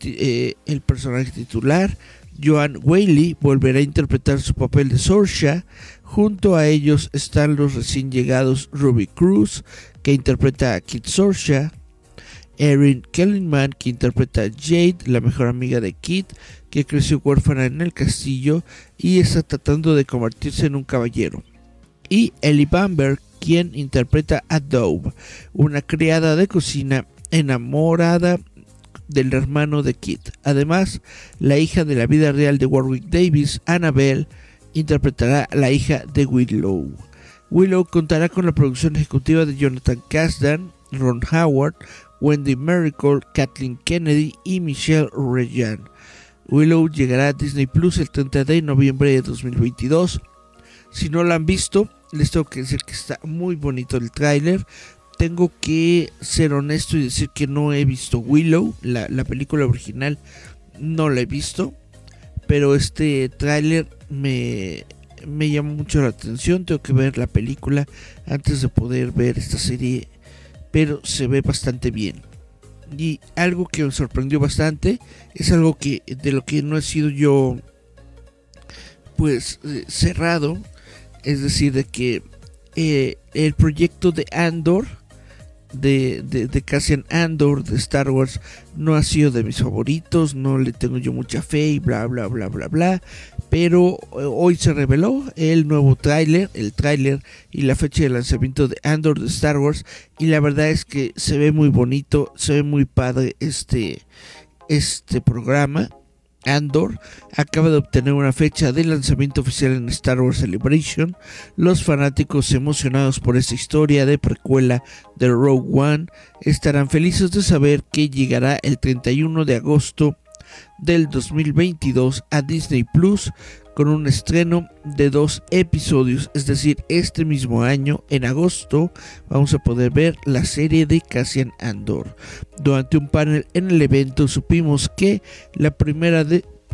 eh, 0.00 0.54
el 0.66 0.80
personaje 0.80 1.30
titular. 1.30 1.96
Joan 2.42 2.78
Whaley 2.82 3.36
volverá 3.40 3.80
a 3.80 3.82
interpretar 3.82 4.40
su 4.40 4.54
papel 4.54 4.88
de 4.88 4.98
Sorsha. 4.98 5.66
Junto 6.02 6.54
a 6.54 6.66
ellos 6.68 7.10
están 7.12 7.56
los 7.56 7.74
recién 7.74 8.12
llegados 8.12 8.68
Ruby 8.72 9.08
Cruz, 9.08 9.64
que 10.02 10.12
interpreta 10.12 10.74
a 10.74 10.80
Kit 10.80 11.06
Sorsha, 11.06 11.72
Erin 12.58 13.02
Kellyman, 13.12 13.72
que 13.78 13.90
interpreta 13.90 14.42
a 14.42 14.50
Jade, 14.50 14.98
la 15.06 15.20
mejor 15.20 15.46
amiga 15.46 15.80
de 15.80 15.92
Kit, 15.92 16.32
que 16.70 16.84
creció 16.84 17.20
huérfana 17.24 17.64
en 17.64 17.80
el 17.80 17.92
castillo 17.92 18.62
y 18.96 19.20
está 19.20 19.42
tratando 19.42 19.94
de 19.94 20.04
convertirse 20.04 20.66
en 20.66 20.74
un 20.74 20.84
caballero. 20.84 21.42
Y 22.08 22.32
Ellie 22.42 22.68
Bamberg, 22.70 23.20
quien 23.40 23.74
interpreta 23.74 24.42
a 24.48 24.60
Dove, 24.60 25.12
una 25.52 25.82
criada 25.82 26.36
de 26.36 26.48
cocina 26.48 27.06
enamorada 27.30 28.38
del 29.06 29.32
hermano 29.32 29.82
de 29.82 29.94
Kit. 29.94 30.30
Además, 30.42 31.00
la 31.38 31.58
hija 31.58 31.84
de 31.84 31.94
la 31.94 32.06
vida 32.06 32.32
real 32.32 32.58
de 32.58 32.66
Warwick 32.66 33.04
Davis, 33.04 33.60
Annabelle, 33.66 34.26
interpretará 34.74 35.48
a 35.50 35.56
la 35.56 35.70
hija 35.70 36.04
de 36.12 36.26
Willow. 36.26 36.90
Willow 37.50 37.84
contará 37.84 38.28
con 38.28 38.46
la 38.46 38.52
producción 38.52 38.96
ejecutiva 38.96 39.46
de 39.46 39.56
Jonathan 39.56 40.02
Kasdan, 40.10 40.72
Ron 40.92 41.20
Howard, 41.32 41.74
Wendy 42.20 42.56
Miracle, 42.56 43.20
Kathleen 43.34 43.76
Kennedy 43.84 44.34
y 44.44 44.60
Michelle 44.60 45.08
Regan. 45.12 45.88
Willow 46.48 46.88
llegará 46.88 47.28
a 47.28 47.32
Disney 47.32 47.66
Plus 47.66 47.98
el 47.98 48.10
30 48.10 48.44
de 48.44 48.62
noviembre 48.62 49.10
de 49.10 49.22
2022. 49.22 50.20
Si 50.90 51.10
no 51.10 51.22
la 51.24 51.34
han 51.34 51.46
visto, 51.46 51.88
les 52.12 52.30
tengo 52.30 52.46
que 52.46 52.60
decir 52.60 52.80
que 52.86 52.92
está 52.92 53.18
muy 53.22 53.54
bonito 53.56 53.96
el 53.96 54.10
tráiler. 54.10 54.64
Tengo 55.18 55.52
que 55.60 56.10
ser 56.20 56.52
honesto 56.52 56.96
y 56.96 57.04
decir 57.04 57.30
que 57.34 57.46
no 57.46 57.72
he 57.72 57.84
visto 57.84 58.18
Willow, 58.18 58.74
la, 58.82 59.08
la 59.08 59.24
película 59.24 59.66
original 59.66 60.18
no 60.80 61.10
la 61.10 61.20
he 61.20 61.26
visto, 61.26 61.74
pero 62.46 62.74
este 62.74 63.28
tráiler 63.28 63.86
me, 64.08 64.84
me 65.26 65.50
llama 65.50 65.72
mucho 65.72 66.00
la 66.00 66.08
atención. 66.08 66.64
Tengo 66.64 66.82
que 66.82 66.92
ver 66.92 67.18
la 67.18 67.26
película 67.26 67.86
antes 68.26 68.62
de 68.62 68.68
poder 68.68 69.12
ver 69.12 69.38
esta 69.38 69.58
serie, 69.58 70.08
pero 70.70 71.00
se 71.04 71.26
ve 71.26 71.40
bastante 71.40 71.90
bien. 71.90 72.22
Y 72.96 73.20
algo 73.36 73.66
que 73.66 73.84
me 73.84 73.90
sorprendió 73.90 74.40
bastante 74.40 74.98
es 75.34 75.52
algo 75.52 75.76
que 75.76 76.02
de 76.06 76.32
lo 76.32 76.44
que 76.44 76.62
no 76.62 76.78
he 76.78 76.82
sido 76.82 77.10
yo 77.10 77.58
pues 79.16 79.60
eh, 79.64 79.84
cerrado, 79.88 80.56
es 81.24 81.42
decir, 81.42 81.72
de 81.72 81.84
que 81.84 82.22
eh, 82.76 83.18
el 83.34 83.54
proyecto 83.54 84.12
de 84.12 84.24
Andor 84.30 84.86
de, 85.72 86.22
de, 86.22 86.62
Cassian 86.62 87.04
Andor 87.10 87.62
de 87.64 87.76
Star 87.76 88.10
Wars 88.10 88.40
no 88.76 88.94
ha 88.94 89.02
sido 89.02 89.30
de 89.30 89.44
mis 89.44 89.58
favoritos, 89.58 90.34
no 90.34 90.58
le 90.58 90.72
tengo 90.72 90.98
yo 90.98 91.12
mucha 91.12 91.42
fe 91.42 91.66
y 91.68 91.78
bla 91.78 92.06
bla 92.06 92.26
bla 92.26 92.48
bla 92.48 92.68
bla 92.68 93.02
pero 93.50 93.98
eh, 94.12 94.24
hoy 94.24 94.56
se 94.56 94.72
reveló 94.72 95.24
el 95.36 95.66
nuevo 95.68 95.96
tráiler, 95.96 96.50
el 96.54 96.72
tráiler 96.72 97.22
y 97.50 97.62
la 97.62 97.76
fecha 97.76 98.02
de 98.02 98.10
lanzamiento 98.10 98.68
de 98.68 98.76
Andor 98.82 99.20
de 99.20 99.26
Star 99.26 99.58
Wars 99.58 99.84
y 100.18 100.26
la 100.26 100.40
verdad 100.40 100.68
es 100.68 100.84
que 100.84 101.12
se 101.16 101.38
ve 101.38 101.52
muy 101.52 101.68
bonito, 101.68 102.32
se 102.36 102.54
ve 102.54 102.62
muy 102.62 102.84
padre 102.84 103.36
este 103.40 104.02
este 104.68 105.20
programa. 105.20 105.88
Andor 106.44 106.98
acaba 107.36 107.68
de 107.68 107.76
obtener 107.76 108.14
una 108.14 108.32
fecha 108.32 108.72
de 108.72 108.84
lanzamiento 108.84 109.40
oficial 109.40 109.72
en 109.72 109.88
Star 109.88 110.20
Wars 110.20 110.38
Celebration. 110.38 111.16
Los 111.56 111.84
fanáticos 111.84 112.52
emocionados 112.52 113.18
por 113.20 113.36
esta 113.36 113.54
historia 113.54 114.06
de 114.06 114.18
precuela 114.18 114.82
de 115.16 115.28
Rogue 115.28 115.68
One 115.72 116.06
estarán 116.40 116.88
felices 116.88 117.32
de 117.32 117.42
saber 117.42 117.82
que 117.92 118.08
llegará 118.08 118.58
el 118.62 118.78
31 118.78 119.44
de 119.44 119.56
agosto 119.56 120.16
del 120.78 121.08
2022 121.08 122.24
a 122.30 122.42
Disney 122.42 122.84
Plus 122.84 123.30
con 123.78 123.86
un 123.86 124.08
estreno 124.08 124.68
de 124.84 125.08
dos 125.08 125.44
episodios, 125.52 126.32
es 126.34 126.46
decir, 126.46 126.84
este 126.88 127.24
mismo 127.24 127.62
año, 127.62 128.02
en 128.10 128.24
agosto, 128.24 128.92
vamos 129.28 129.54
a 129.54 129.60
poder 129.60 129.92
ver 129.92 130.16
la 130.24 130.44
serie 130.44 130.84
de 130.84 131.00
Cassian 131.00 131.52
Andor. 131.60 132.16
Durante 132.60 132.98
un 132.98 133.06
panel 133.06 133.46
en 133.54 133.70
el 133.70 133.80
evento 133.80 134.26
supimos 134.26 134.90
que 134.96 135.22
la 135.54 135.70
primera 135.70 136.24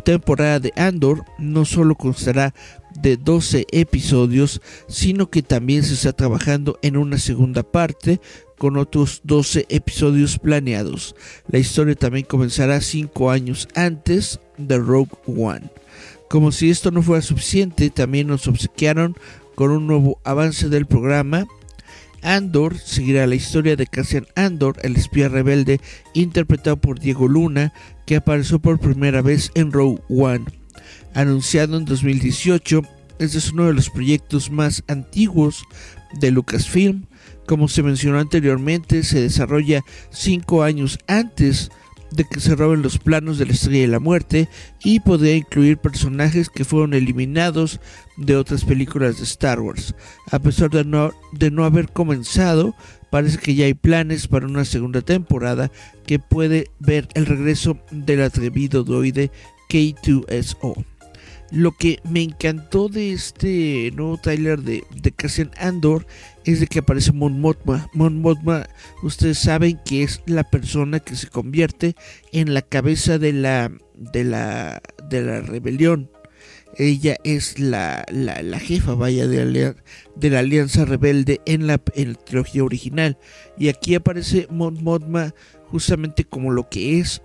temporada 0.05 0.61
de 0.61 0.71
Andor 0.77 1.25
no 1.37 1.65
solo 1.65 1.95
constará 1.95 2.53
de 3.01 3.17
12 3.17 3.65
episodios, 3.71 4.61
sino 4.87 5.29
que 5.29 5.43
también 5.43 5.83
se 5.83 5.95
está 5.95 6.13
trabajando 6.13 6.79
en 6.81 6.95
una 6.95 7.17
segunda 7.17 7.63
parte 7.63 8.21
con 8.57 8.77
otros 8.77 9.19
12 9.25 9.65
episodios 9.67 10.39
planeados. 10.39 11.15
La 11.49 11.59
historia 11.59 11.95
también 11.95 12.25
comenzará 12.25 12.79
5 12.79 13.31
años 13.31 13.67
antes 13.75 14.39
de 14.57 14.77
Rogue 14.77 15.11
One. 15.27 15.69
Como 16.29 16.53
si 16.53 16.69
esto 16.69 16.91
no 16.91 17.01
fuera 17.01 17.21
suficiente, 17.21 17.89
también 17.89 18.27
nos 18.27 18.47
obsequiaron 18.47 19.15
con 19.55 19.71
un 19.71 19.87
nuevo 19.87 20.19
avance 20.23 20.69
del 20.69 20.85
programa. 20.85 21.45
Andor 22.25 22.77
seguirá 22.79 23.27
la 23.27 23.35
historia 23.35 23.75
de 23.75 23.85
Cassian 23.85 24.25
Andor, 24.35 24.77
el 24.81 24.95
espía 24.95 25.29
rebelde 25.29 25.79
interpretado 26.13 26.75
por 26.77 26.99
Diego 26.99 27.27
Luna, 27.27 27.71
que 28.05 28.15
apareció 28.15 28.59
por 28.59 28.79
primera 28.79 29.21
vez 29.21 29.51
en 29.53 29.71
Rogue 29.71 30.01
One. 30.09 30.45
Anunciado 31.13 31.77
en 31.77 31.85
2018, 31.85 32.81
este 33.19 33.37
es 33.37 33.51
uno 33.53 33.67
de 33.67 33.73
los 33.73 33.91
proyectos 33.91 34.49
más 34.49 34.83
antiguos 34.87 35.63
de 36.19 36.31
Lucasfilm, 36.31 37.05
como 37.45 37.67
se 37.67 37.83
mencionó 37.83 38.19
anteriormente, 38.19 39.03
se 39.03 39.21
desarrolla 39.21 39.81
cinco 40.09 40.63
años 40.63 40.97
antes 41.07 41.69
de 42.15 42.23
que 42.23 42.39
se 42.39 42.55
roben 42.55 42.81
los 42.81 42.97
planos 42.97 43.37
de 43.37 43.45
la 43.45 43.53
Estrella 43.53 43.81
de 43.81 43.87
la 43.87 43.99
Muerte 43.99 44.49
y 44.83 44.99
podría 44.99 45.35
incluir 45.35 45.77
personajes 45.77 46.49
que 46.49 46.65
fueron 46.65 46.93
eliminados 46.93 47.79
de 48.17 48.35
otras 48.35 48.63
películas 48.63 49.17
de 49.17 49.23
Star 49.23 49.59
Wars. 49.59 49.95
A 50.31 50.39
pesar 50.39 50.69
de 50.69 50.85
no, 50.85 51.11
de 51.33 51.51
no 51.51 51.65
haber 51.65 51.91
comenzado, 51.91 52.75
parece 53.09 53.37
que 53.37 53.55
ya 53.55 53.65
hay 53.65 53.73
planes 53.73 54.27
para 54.27 54.47
una 54.47 54.65
segunda 54.65 55.01
temporada 55.01 55.71
que 56.05 56.19
puede 56.19 56.71
ver 56.79 57.07
el 57.13 57.25
regreso 57.25 57.77
del 57.91 58.21
atrevido 58.21 58.83
droide 58.83 59.31
K2SO. 59.69 60.85
Lo 61.51 61.71
que 61.71 61.99
me 62.09 62.23
encantó 62.23 62.89
de 62.89 63.13
este 63.13 63.91
nuevo 63.95 64.17
trailer 64.17 64.61
de, 64.61 64.83
de 64.95 65.11
Cassian 65.11 65.51
Andor 65.57 66.07
es 66.43 66.59
de 66.59 66.67
que 66.67 66.79
aparece 66.79 67.11
Mon 67.11 67.39
Mothma. 67.39 67.89
Mon 67.93 68.23
ustedes 69.03 69.37
saben 69.37 69.79
que 69.85 70.03
es 70.03 70.21
la 70.25 70.43
persona 70.43 70.99
que 70.99 71.15
se 71.15 71.27
convierte 71.27 71.95
en 72.31 72.53
la 72.53 72.61
cabeza 72.61 73.19
de 73.19 73.33
la, 73.33 73.71
de 73.95 74.23
la, 74.23 74.81
de 75.09 75.21
la 75.21 75.41
rebelión. 75.41 76.09
Ella 76.77 77.15
es 77.23 77.57
la, 77.59 78.05
la, 78.11 78.59
jefa, 78.59 78.95
vaya, 78.95 79.27
de 79.27 79.45
la, 79.45 79.75
de 80.15 80.29
la 80.29 80.39
Alianza 80.39 80.83
Rebelde 80.83 81.39
en 81.45 81.67
la, 81.67 81.81
en 81.93 82.13
la 82.13 82.19
trilogía 82.19 82.65
original. 82.65 83.17
Y 83.57 83.69
aquí 83.69 83.95
aparece 83.95 84.47
Mon 84.49 84.83
Mothma 84.83 85.33
justamente 85.67 86.25
como 86.25 86.51
lo 86.51 86.67
que 86.69 86.99
es 86.99 87.21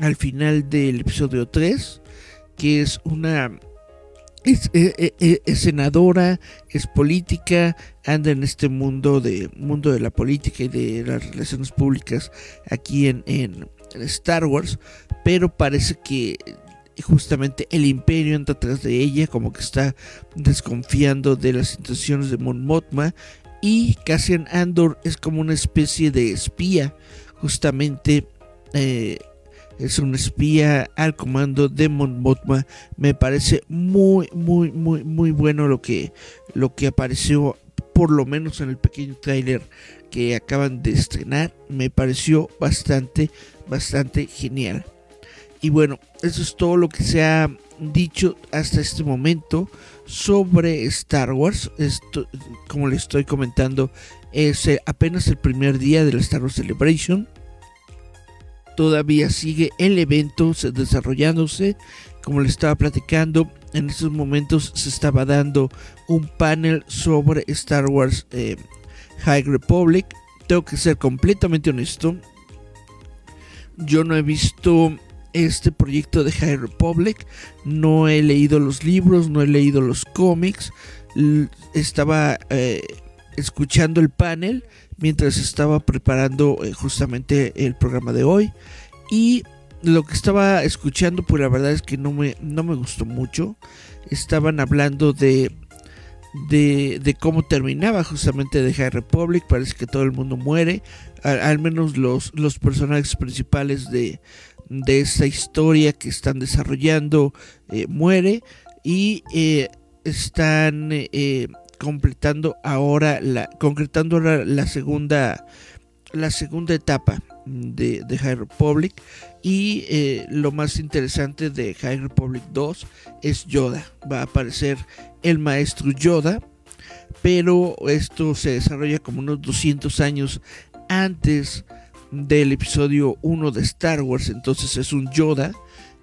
al 0.00 0.16
final 0.16 0.68
del 0.68 1.00
episodio 1.00 1.48
3 1.48 2.02
que 2.56 2.80
es 2.80 3.00
una 3.04 3.58
es, 4.44 4.70
eh, 4.74 4.94
eh, 4.98 5.14
eh, 5.20 5.42
es, 5.46 5.60
senadora, 5.60 6.38
es 6.68 6.86
política, 6.86 7.76
anda 8.04 8.30
en 8.30 8.42
este 8.42 8.68
mundo 8.68 9.20
de 9.20 9.48
mundo 9.56 9.90
de 9.90 10.00
la 10.00 10.10
política 10.10 10.64
y 10.64 10.68
de 10.68 11.04
las 11.04 11.26
relaciones 11.30 11.70
públicas 11.72 12.30
aquí 12.70 13.08
en, 13.08 13.24
en 13.26 13.68
Star 13.94 14.44
Wars, 14.44 14.78
pero 15.24 15.56
parece 15.56 15.96
que 16.04 16.36
justamente 17.02 17.66
el 17.70 17.86
imperio 17.86 18.36
anda 18.36 18.52
atrás 18.52 18.82
de 18.82 18.98
ella, 18.98 19.26
como 19.26 19.52
que 19.52 19.60
está 19.60 19.94
desconfiando 20.36 21.36
de 21.36 21.54
las 21.54 21.76
intenciones 21.76 22.30
de 22.30 22.36
Mon 22.36 22.64
Mothma 22.64 23.14
y 23.62 23.94
Cassian 24.04 24.46
Andor 24.52 24.98
es 25.04 25.16
como 25.16 25.40
una 25.40 25.54
especie 25.54 26.10
de 26.10 26.32
espía, 26.32 26.94
justamente 27.36 28.28
eh, 28.74 29.18
es 29.78 29.98
un 29.98 30.14
espía 30.14 30.90
al 30.96 31.16
comando 31.16 31.68
de 31.68 31.88
Mon 31.88 32.20
Mothma. 32.20 32.66
Me 32.96 33.14
parece 33.14 33.62
muy, 33.68 34.28
muy, 34.32 34.72
muy, 34.72 35.04
muy 35.04 35.30
bueno 35.30 35.68
lo 35.68 35.80
que, 35.82 36.12
lo 36.54 36.74
que 36.74 36.86
apareció, 36.86 37.56
por 37.92 38.10
lo 38.10 38.24
menos 38.26 38.60
en 38.60 38.70
el 38.70 38.78
pequeño 38.78 39.14
tráiler 39.16 39.62
que 40.10 40.36
acaban 40.36 40.82
de 40.82 40.92
estrenar. 40.92 41.54
Me 41.68 41.90
pareció 41.90 42.48
bastante, 42.60 43.30
bastante 43.68 44.26
genial. 44.26 44.84
Y 45.60 45.70
bueno, 45.70 45.98
eso 46.22 46.42
es 46.42 46.56
todo 46.56 46.76
lo 46.76 46.88
que 46.88 47.02
se 47.02 47.24
ha 47.24 47.50
dicho 47.78 48.36
hasta 48.52 48.80
este 48.80 49.02
momento 49.02 49.70
sobre 50.04 50.84
Star 50.84 51.32
Wars. 51.32 51.70
Esto, 51.78 52.28
como 52.68 52.88
les 52.88 53.02
estoy 53.02 53.24
comentando, 53.24 53.90
es 54.32 54.68
apenas 54.86 55.26
el 55.28 55.38
primer 55.38 55.78
día 55.78 56.04
de 56.04 56.12
la 56.12 56.20
Star 56.20 56.42
Wars 56.42 56.54
Celebration 56.54 57.28
todavía 58.76 59.30
sigue 59.30 59.70
el 59.78 59.98
evento 59.98 60.52
desarrollándose. 60.72 61.76
Como 62.22 62.40
le 62.40 62.48
estaba 62.48 62.74
platicando, 62.74 63.50
en 63.72 63.90
estos 63.90 64.10
momentos 64.10 64.72
se 64.74 64.88
estaba 64.88 65.24
dando 65.24 65.68
un 66.08 66.28
panel 66.38 66.84
sobre 66.86 67.44
Star 67.48 67.86
Wars 67.86 68.26
eh, 68.30 68.56
High 69.20 69.42
Republic. 69.42 70.06
Tengo 70.46 70.64
que 70.64 70.76
ser 70.76 70.96
completamente 70.96 71.70
honesto. 71.70 72.16
Yo 73.76 74.04
no 74.04 74.16
he 74.16 74.22
visto 74.22 74.96
este 75.32 75.72
proyecto 75.72 76.24
de 76.24 76.32
High 76.32 76.56
Republic. 76.56 77.26
No 77.64 78.08
he 78.08 78.22
leído 78.22 78.58
los 78.58 78.84
libros, 78.84 79.28
no 79.28 79.42
he 79.42 79.46
leído 79.46 79.80
los 79.80 80.04
cómics. 80.04 80.72
Estaba 81.74 82.38
eh, 82.50 82.82
escuchando 83.36 84.00
el 84.00 84.10
panel 84.10 84.64
mientras 84.98 85.36
estaba 85.36 85.80
preparando 85.80 86.58
eh, 86.62 86.72
justamente 86.72 87.66
el 87.66 87.74
programa 87.76 88.12
de 88.12 88.24
hoy. 88.24 88.52
Y 89.10 89.42
lo 89.82 90.02
que 90.02 90.14
estaba 90.14 90.62
escuchando, 90.62 91.22
pues 91.22 91.42
la 91.42 91.48
verdad 91.48 91.72
es 91.72 91.82
que 91.82 91.96
no 91.96 92.12
me, 92.12 92.36
no 92.40 92.62
me 92.62 92.74
gustó 92.74 93.04
mucho. 93.04 93.56
Estaban 94.10 94.60
hablando 94.60 95.12
de, 95.12 95.54
de, 96.48 97.16
cómo 97.20 97.42
terminaba 97.42 98.02
justamente 98.04 98.62
de 98.62 98.72
High 98.72 98.90
Republic. 98.90 99.44
Parece 99.46 99.74
que 99.74 99.86
todo 99.86 100.02
el 100.02 100.12
mundo 100.12 100.36
muere. 100.36 100.82
Al, 101.22 101.58
menos 101.58 101.96
los, 101.96 102.32
los 102.34 102.58
personajes 102.58 103.16
principales 103.16 103.90
de, 103.90 104.20
de 104.68 105.00
esta 105.00 105.26
historia 105.26 105.92
que 105.92 106.08
están 106.08 106.38
desarrollando 106.38 107.32
eh, 107.70 107.86
muere. 107.86 108.42
Y 108.82 109.22
eh, 109.34 109.68
están 110.04 110.90
eh, 110.92 111.48
completando 111.84 112.56
ahora 112.64 113.20
la 113.20 113.48
concretando 113.60 114.16
ahora 114.16 114.44
la 114.44 114.66
segunda 114.66 115.46
la 116.12 116.30
segunda 116.30 116.74
etapa 116.74 117.22
de, 117.46 118.02
de 118.06 118.18
High 118.18 118.36
Republic. 118.36 119.00
Y 119.42 119.84
eh, 119.88 120.26
lo 120.30 120.52
más 120.52 120.78
interesante 120.78 121.50
de 121.50 121.74
High 121.74 121.98
Republic 121.98 122.42
2 122.52 122.86
es 123.22 123.44
Yoda. 123.46 123.84
Va 124.10 124.20
a 124.20 124.22
aparecer 124.22 124.78
el 125.22 125.38
maestro 125.38 125.90
Yoda 125.90 126.40
pero 127.24 127.74
esto 127.88 128.34
se 128.34 128.50
desarrolla 128.50 128.98
como 128.98 129.20
unos 129.20 129.40
200 129.40 130.00
años 130.00 130.42
antes 130.90 131.64
del 132.10 132.52
episodio 132.52 133.16
1 133.22 133.50
de 133.50 133.62
Star 133.62 134.02
Wars. 134.02 134.28
Entonces 134.28 134.76
es 134.76 134.92
un 134.92 135.10
Yoda 135.10 135.52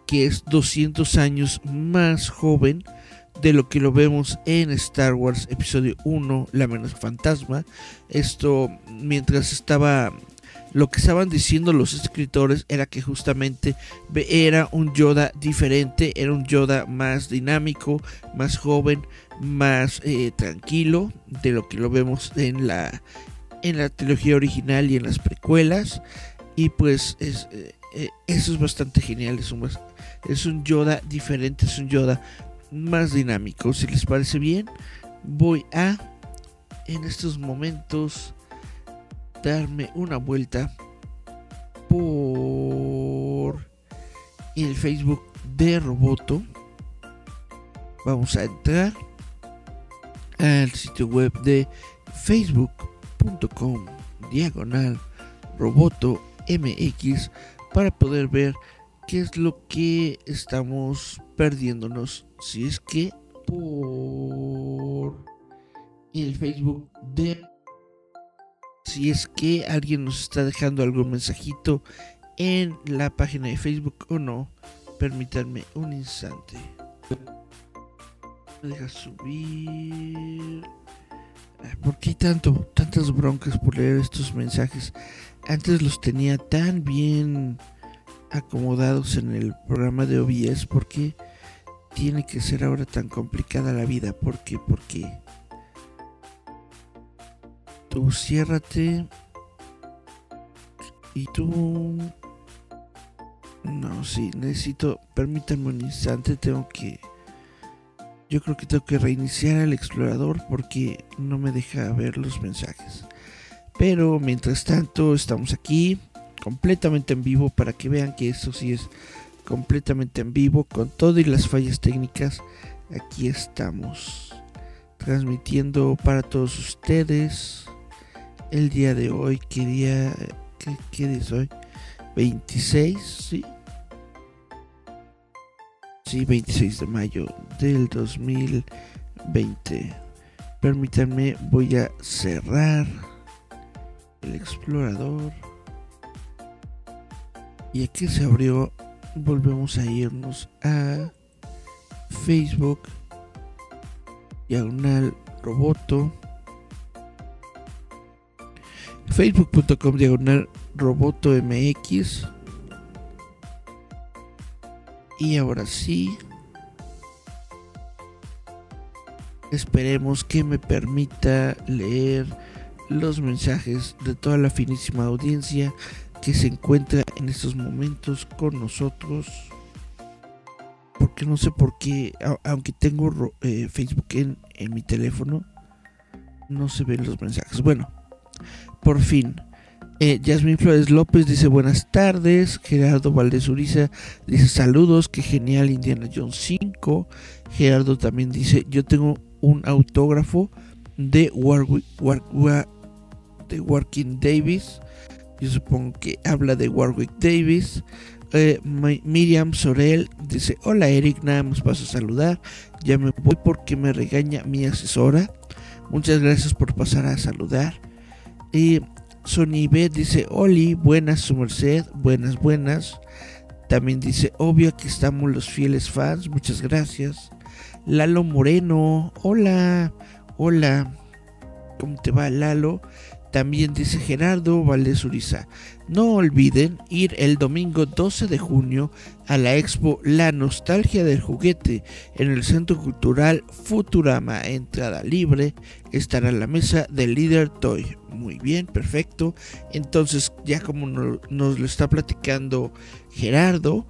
que 0.07 0.25
es 0.25 0.43
200 0.45 1.17
años 1.17 1.61
más 1.63 2.29
joven 2.29 2.83
de 3.41 3.53
lo 3.53 3.69
que 3.69 3.79
lo 3.79 3.91
vemos 3.91 4.39
en 4.45 4.71
Star 4.71 5.13
Wars 5.13 5.47
Episodio 5.49 5.95
1, 6.03 6.49
La 6.51 6.67
menos 6.67 6.93
fantasma. 6.93 7.65
Esto 8.09 8.69
mientras 8.89 9.51
estaba... 9.51 10.11
Lo 10.73 10.89
que 10.89 11.01
estaban 11.01 11.27
diciendo 11.27 11.73
los 11.73 11.93
escritores 11.93 12.65
era 12.69 12.85
que 12.85 13.01
justamente 13.01 13.75
era 14.15 14.69
un 14.71 14.93
Yoda 14.93 15.33
diferente, 15.37 16.13
era 16.15 16.31
un 16.31 16.45
Yoda 16.45 16.85
más 16.85 17.27
dinámico, 17.27 18.01
más 18.35 18.57
joven, 18.57 19.05
más 19.41 19.99
eh, 20.05 20.31
tranquilo 20.33 21.11
de 21.27 21.51
lo 21.51 21.67
que 21.67 21.75
lo 21.75 21.89
vemos 21.89 22.31
en 22.37 22.67
la, 22.67 23.01
en 23.63 23.79
la 23.79 23.89
trilogía 23.89 24.37
original 24.37 24.89
y 24.89 24.95
en 24.95 25.03
las 25.03 25.19
precuelas. 25.19 26.01
Y 26.55 26.69
pues 26.69 27.17
es, 27.19 27.49
eh, 27.51 27.75
eh, 27.93 28.09
eso 28.27 28.53
es 28.53 28.59
bastante 28.59 29.01
genial, 29.01 29.39
es 29.39 29.51
un, 29.51 29.69
es 30.29 30.45
un 30.45 30.63
Yoda 30.63 31.01
diferente, 31.09 31.65
es 31.65 31.77
un 31.79 31.89
Yoda 31.89 32.21
más 32.71 33.13
dinámico. 33.13 33.73
Si 33.73 33.87
les 33.87 34.05
parece 34.05 34.39
bien, 34.39 34.69
voy 35.23 35.65
a 35.73 35.97
en 36.87 37.03
estos 37.03 37.37
momentos 37.37 38.33
darme 39.43 39.89
una 39.95 40.17
vuelta 40.17 40.75
por 41.87 43.55
el 44.55 44.75
Facebook 44.75 45.21
de 45.57 45.79
Roboto. 45.79 46.41
Vamos 48.05 48.35
a 48.35 48.43
entrar 48.45 48.93
al 50.39 50.71
sitio 50.71 51.07
web 51.07 51.31
de 51.43 51.67
facebook.com 52.23 53.85
diagonal 54.31 54.99
roboto 55.59 56.21
mx 56.47 57.29
para 57.73 57.91
poder 57.91 58.27
ver 58.27 58.55
qué 59.11 59.19
es 59.19 59.35
lo 59.35 59.67
que 59.67 60.19
estamos 60.25 61.21
perdiéndonos 61.35 62.25
si 62.39 62.65
es 62.65 62.79
que 62.79 63.11
por 63.45 65.25
el 66.13 66.33
Facebook 66.37 66.89
de 67.13 67.45
si 68.85 69.09
es 69.09 69.27
que 69.27 69.65
alguien 69.65 70.05
nos 70.05 70.21
está 70.21 70.45
dejando 70.45 70.81
algún 70.81 71.11
mensajito 71.11 71.83
en 72.37 72.79
la 72.85 73.09
página 73.09 73.49
de 73.49 73.57
Facebook 73.57 74.05
o 74.07 74.17
no 74.17 74.49
permítanme 74.97 75.65
un 75.73 75.91
instante. 75.91 76.55
Me 78.63 78.69
deja 78.69 78.87
subir. 78.87 80.63
¿Por 81.83 81.99
qué 81.99 82.15
tanto, 82.15 82.53
tantas 82.73 83.11
broncas 83.11 83.57
por 83.57 83.75
leer 83.75 83.97
estos 83.97 84.33
mensajes? 84.33 84.93
Antes 85.49 85.81
los 85.81 85.99
tenía 85.99 86.37
tan 86.37 86.85
bien 86.85 87.57
acomodados 88.31 89.17
en 89.17 89.35
el 89.35 89.53
programa 89.67 90.05
de 90.05 90.19
OBS. 90.19 90.65
¿Por 90.65 90.87
qué 90.87 91.15
tiene 91.93 92.25
que 92.25 92.41
ser 92.41 92.63
ahora 92.63 92.85
tan 92.85 93.09
complicada 93.09 93.73
la 93.73 93.85
vida? 93.85 94.13
¿Por 94.13 94.39
qué? 94.39 94.59
Tú 97.89 98.11
ciérrate. 98.11 99.07
Y 101.13 101.25
tú... 101.33 101.97
No, 103.63 104.03
sí, 104.03 104.31
necesito... 104.35 104.99
Permítanme 105.13 105.67
un 105.67 105.81
instante, 105.81 106.37
tengo 106.37 106.67
que... 106.69 106.99
Yo 108.29 108.41
creo 108.41 108.55
que 108.55 108.65
tengo 108.65 108.85
que 108.85 108.97
reiniciar 108.97 109.57
el 109.57 109.73
explorador 109.73 110.41
porque 110.47 111.03
no 111.17 111.37
me 111.37 111.51
deja 111.51 111.91
ver 111.91 112.17
los 112.17 112.41
mensajes. 112.41 113.03
Pero 113.77 114.19
mientras 114.21 114.63
tanto 114.63 115.13
estamos 115.13 115.53
aquí 115.53 115.99
completamente 116.43 117.13
en 117.13 117.23
vivo 117.23 117.49
para 117.49 117.73
que 117.73 117.89
vean 117.89 118.15
que 118.15 118.29
esto 118.29 118.51
sí 118.51 118.73
es 118.73 118.89
completamente 119.45 120.21
en 120.21 120.33
vivo 120.33 120.63
con 120.63 120.89
todo 120.89 121.19
y 121.19 121.23
las 121.23 121.47
fallas 121.47 121.79
técnicas. 121.79 122.41
Aquí 122.93 123.27
estamos 123.27 124.35
transmitiendo 124.97 125.97
para 126.03 126.21
todos 126.21 126.57
ustedes 126.59 127.65
el 128.51 128.69
día 128.69 128.93
de 128.93 129.11
hoy. 129.11 129.39
¿Qué 129.49 129.65
día, 129.65 130.13
qué, 130.59 130.75
qué 130.91 131.07
día 131.07 131.17
es 131.17 131.31
hoy? 131.31 131.49
26, 132.15 133.01
sí. 133.01 133.45
Sí, 136.05 136.25
26 136.25 136.81
de 136.81 136.87
mayo 136.87 137.25
del 137.59 137.87
2020. 137.87 139.95
Permítanme, 140.59 141.37
voy 141.49 141.77
a 141.77 141.89
cerrar 142.01 142.85
el 144.21 144.35
explorador. 144.35 145.31
Y 147.73 147.83
aquí 147.83 148.07
se 148.07 148.25
abrió, 148.25 148.71
volvemos 149.15 149.77
a 149.77 149.85
irnos 149.85 150.49
a 150.61 151.09
Facebook, 152.25 152.81
diagonal 154.49 155.13
roboto, 155.41 156.11
facebook.com 159.07 159.95
diagonal 159.95 160.49
roboto 160.75 161.31
mx. 161.31 162.27
Y 165.19 165.37
ahora 165.37 165.65
sí, 165.65 166.17
esperemos 169.51 170.23
que 170.25 170.43
me 170.43 170.59
permita 170.59 171.55
leer 171.67 172.25
los 172.89 173.21
mensajes 173.21 173.95
de 174.03 174.15
toda 174.15 174.37
la 174.37 174.49
finísima 174.49 175.05
audiencia 175.05 175.73
que 176.21 176.33
se 176.33 176.47
encuentra 176.47 177.03
en 177.15 177.29
estos 177.29 177.55
momentos 177.55 178.27
con 178.37 178.59
nosotros. 178.59 179.27
Porque 180.99 181.25
no 181.25 181.35
sé 181.35 181.49
por 181.49 181.77
qué, 181.79 182.13
aunque 182.43 182.71
tengo 182.71 183.33
eh, 183.41 183.67
Facebook 183.69 184.05
en, 184.11 184.37
mi 184.71 184.83
teléfono, 184.83 185.43
no 186.47 186.69
se 186.69 186.83
ven 186.83 187.05
los 187.05 187.19
mensajes. 187.19 187.61
Bueno, 187.61 187.89
por 188.81 188.99
fin. 189.01 189.35
Eh, 189.99 190.19
Yasmin 190.21 190.57
Flores 190.57 190.89
López 190.89 191.25
dice 191.25 191.47
buenas 191.47 191.91
tardes. 191.91 192.59
Gerardo 192.63 193.11
Valdez 193.11 193.49
Uriza 193.49 193.89
dice 194.27 194.47
saludos. 194.47 195.09
Que 195.09 195.23
genial 195.23 195.71
Indiana 195.71 196.07
Jones 196.13 196.35
5. 196.35 197.07
Gerardo 197.51 197.97
también 197.97 198.31
dice 198.31 198.65
yo 198.69 198.85
tengo 198.85 199.15
un 199.41 199.61
autógrafo 199.65 200.51
de 200.97 201.31
Warwick, 201.33 201.85
de 203.49 203.59
Working 203.59 204.19
Davis. 204.19 204.81
Yo 205.41 205.49
supongo 205.49 205.99
que 205.99 206.19
habla 206.23 206.55
de 206.55 206.69
Warwick 206.69 207.11
Davis. 207.19 207.83
Eh, 208.31 208.59
Miriam 208.63 209.53
Sorel 209.53 210.09
dice: 210.27 210.57
Hola 210.63 210.87
Eric, 210.87 211.23
nada 211.23 211.43
más 211.43 211.61
paso 211.61 211.83
a 211.83 211.87
saludar. 211.87 212.39
Ya 212.83 212.97
me 212.97 213.11
voy 213.23 213.37
porque 213.43 213.75
me 213.75 213.91
regaña 213.91 214.43
mi 214.43 214.65
asesora. 214.65 215.29
Muchas 215.89 216.19
gracias 216.19 216.53
por 216.53 216.73
pasar 216.73 217.05
a 217.05 217.17
saludar. 217.17 217.73
Y 218.53 218.81
Sony 219.23 219.67
B 219.69 219.89
dice, 219.89 220.25
Oli, 220.29 220.73
buenas 220.73 221.21
su 221.21 221.35
merced, 221.35 221.85
buenas, 221.93 222.37
buenas. 222.37 222.99
También 223.67 223.99
dice, 223.99 224.33
obvio 224.37 224.75
que 224.75 224.87
estamos 224.87 225.31
los 225.31 225.49
fieles 225.49 225.89
fans, 225.89 226.29
muchas 226.29 226.61
gracias. 226.61 227.31
Lalo 227.85 228.23
Moreno, 228.23 229.13
hola, 229.21 229.93
hola. 230.37 230.93
¿Cómo 231.79 231.99
te 232.01 232.11
va 232.11 232.29
Lalo? 232.29 232.81
También 233.31 233.73
dice 233.73 233.97
Gerardo 233.99 234.63
Valdés 234.63 235.05
Uriza. 235.05 235.47
No 235.87 236.13
olviden 236.13 236.77
ir 236.89 237.15
el 237.17 237.35
domingo 237.35 237.85
12 237.85 238.27
de 238.27 238.37
junio 238.37 238.91
a 239.27 239.37
la 239.37 239.55
expo 239.55 239.99
La 240.03 240.31
Nostalgia 240.31 241.03
del 241.03 241.21
Juguete 241.21 241.83
en 242.15 242.31
el 242.31 242.43
Centro 242.43 242.77
Cultural 242.77 243.43
Futurama. 243.49 244.41
Entrada 244.41 245.03
libre. 245.03 245.53
Estará 245.91 246.31
la 246.31 246.47
mesa 246.47 246.87
del 246.89 247.15
líder 247.15 247.49
Toy. 247.49 247.97
Muy 248.09 248.37
bien, 248.39 248.65
perfecto. 248.65 249.33
Entonces, 249.73 250.33
ya 250.45 250.59
como 250.59 250.87
nos 250.87 251.59
lo 251.59 251.65
está 251.65 251.89
platicando 251.89 252.73
Gerardo, 253.11 253.87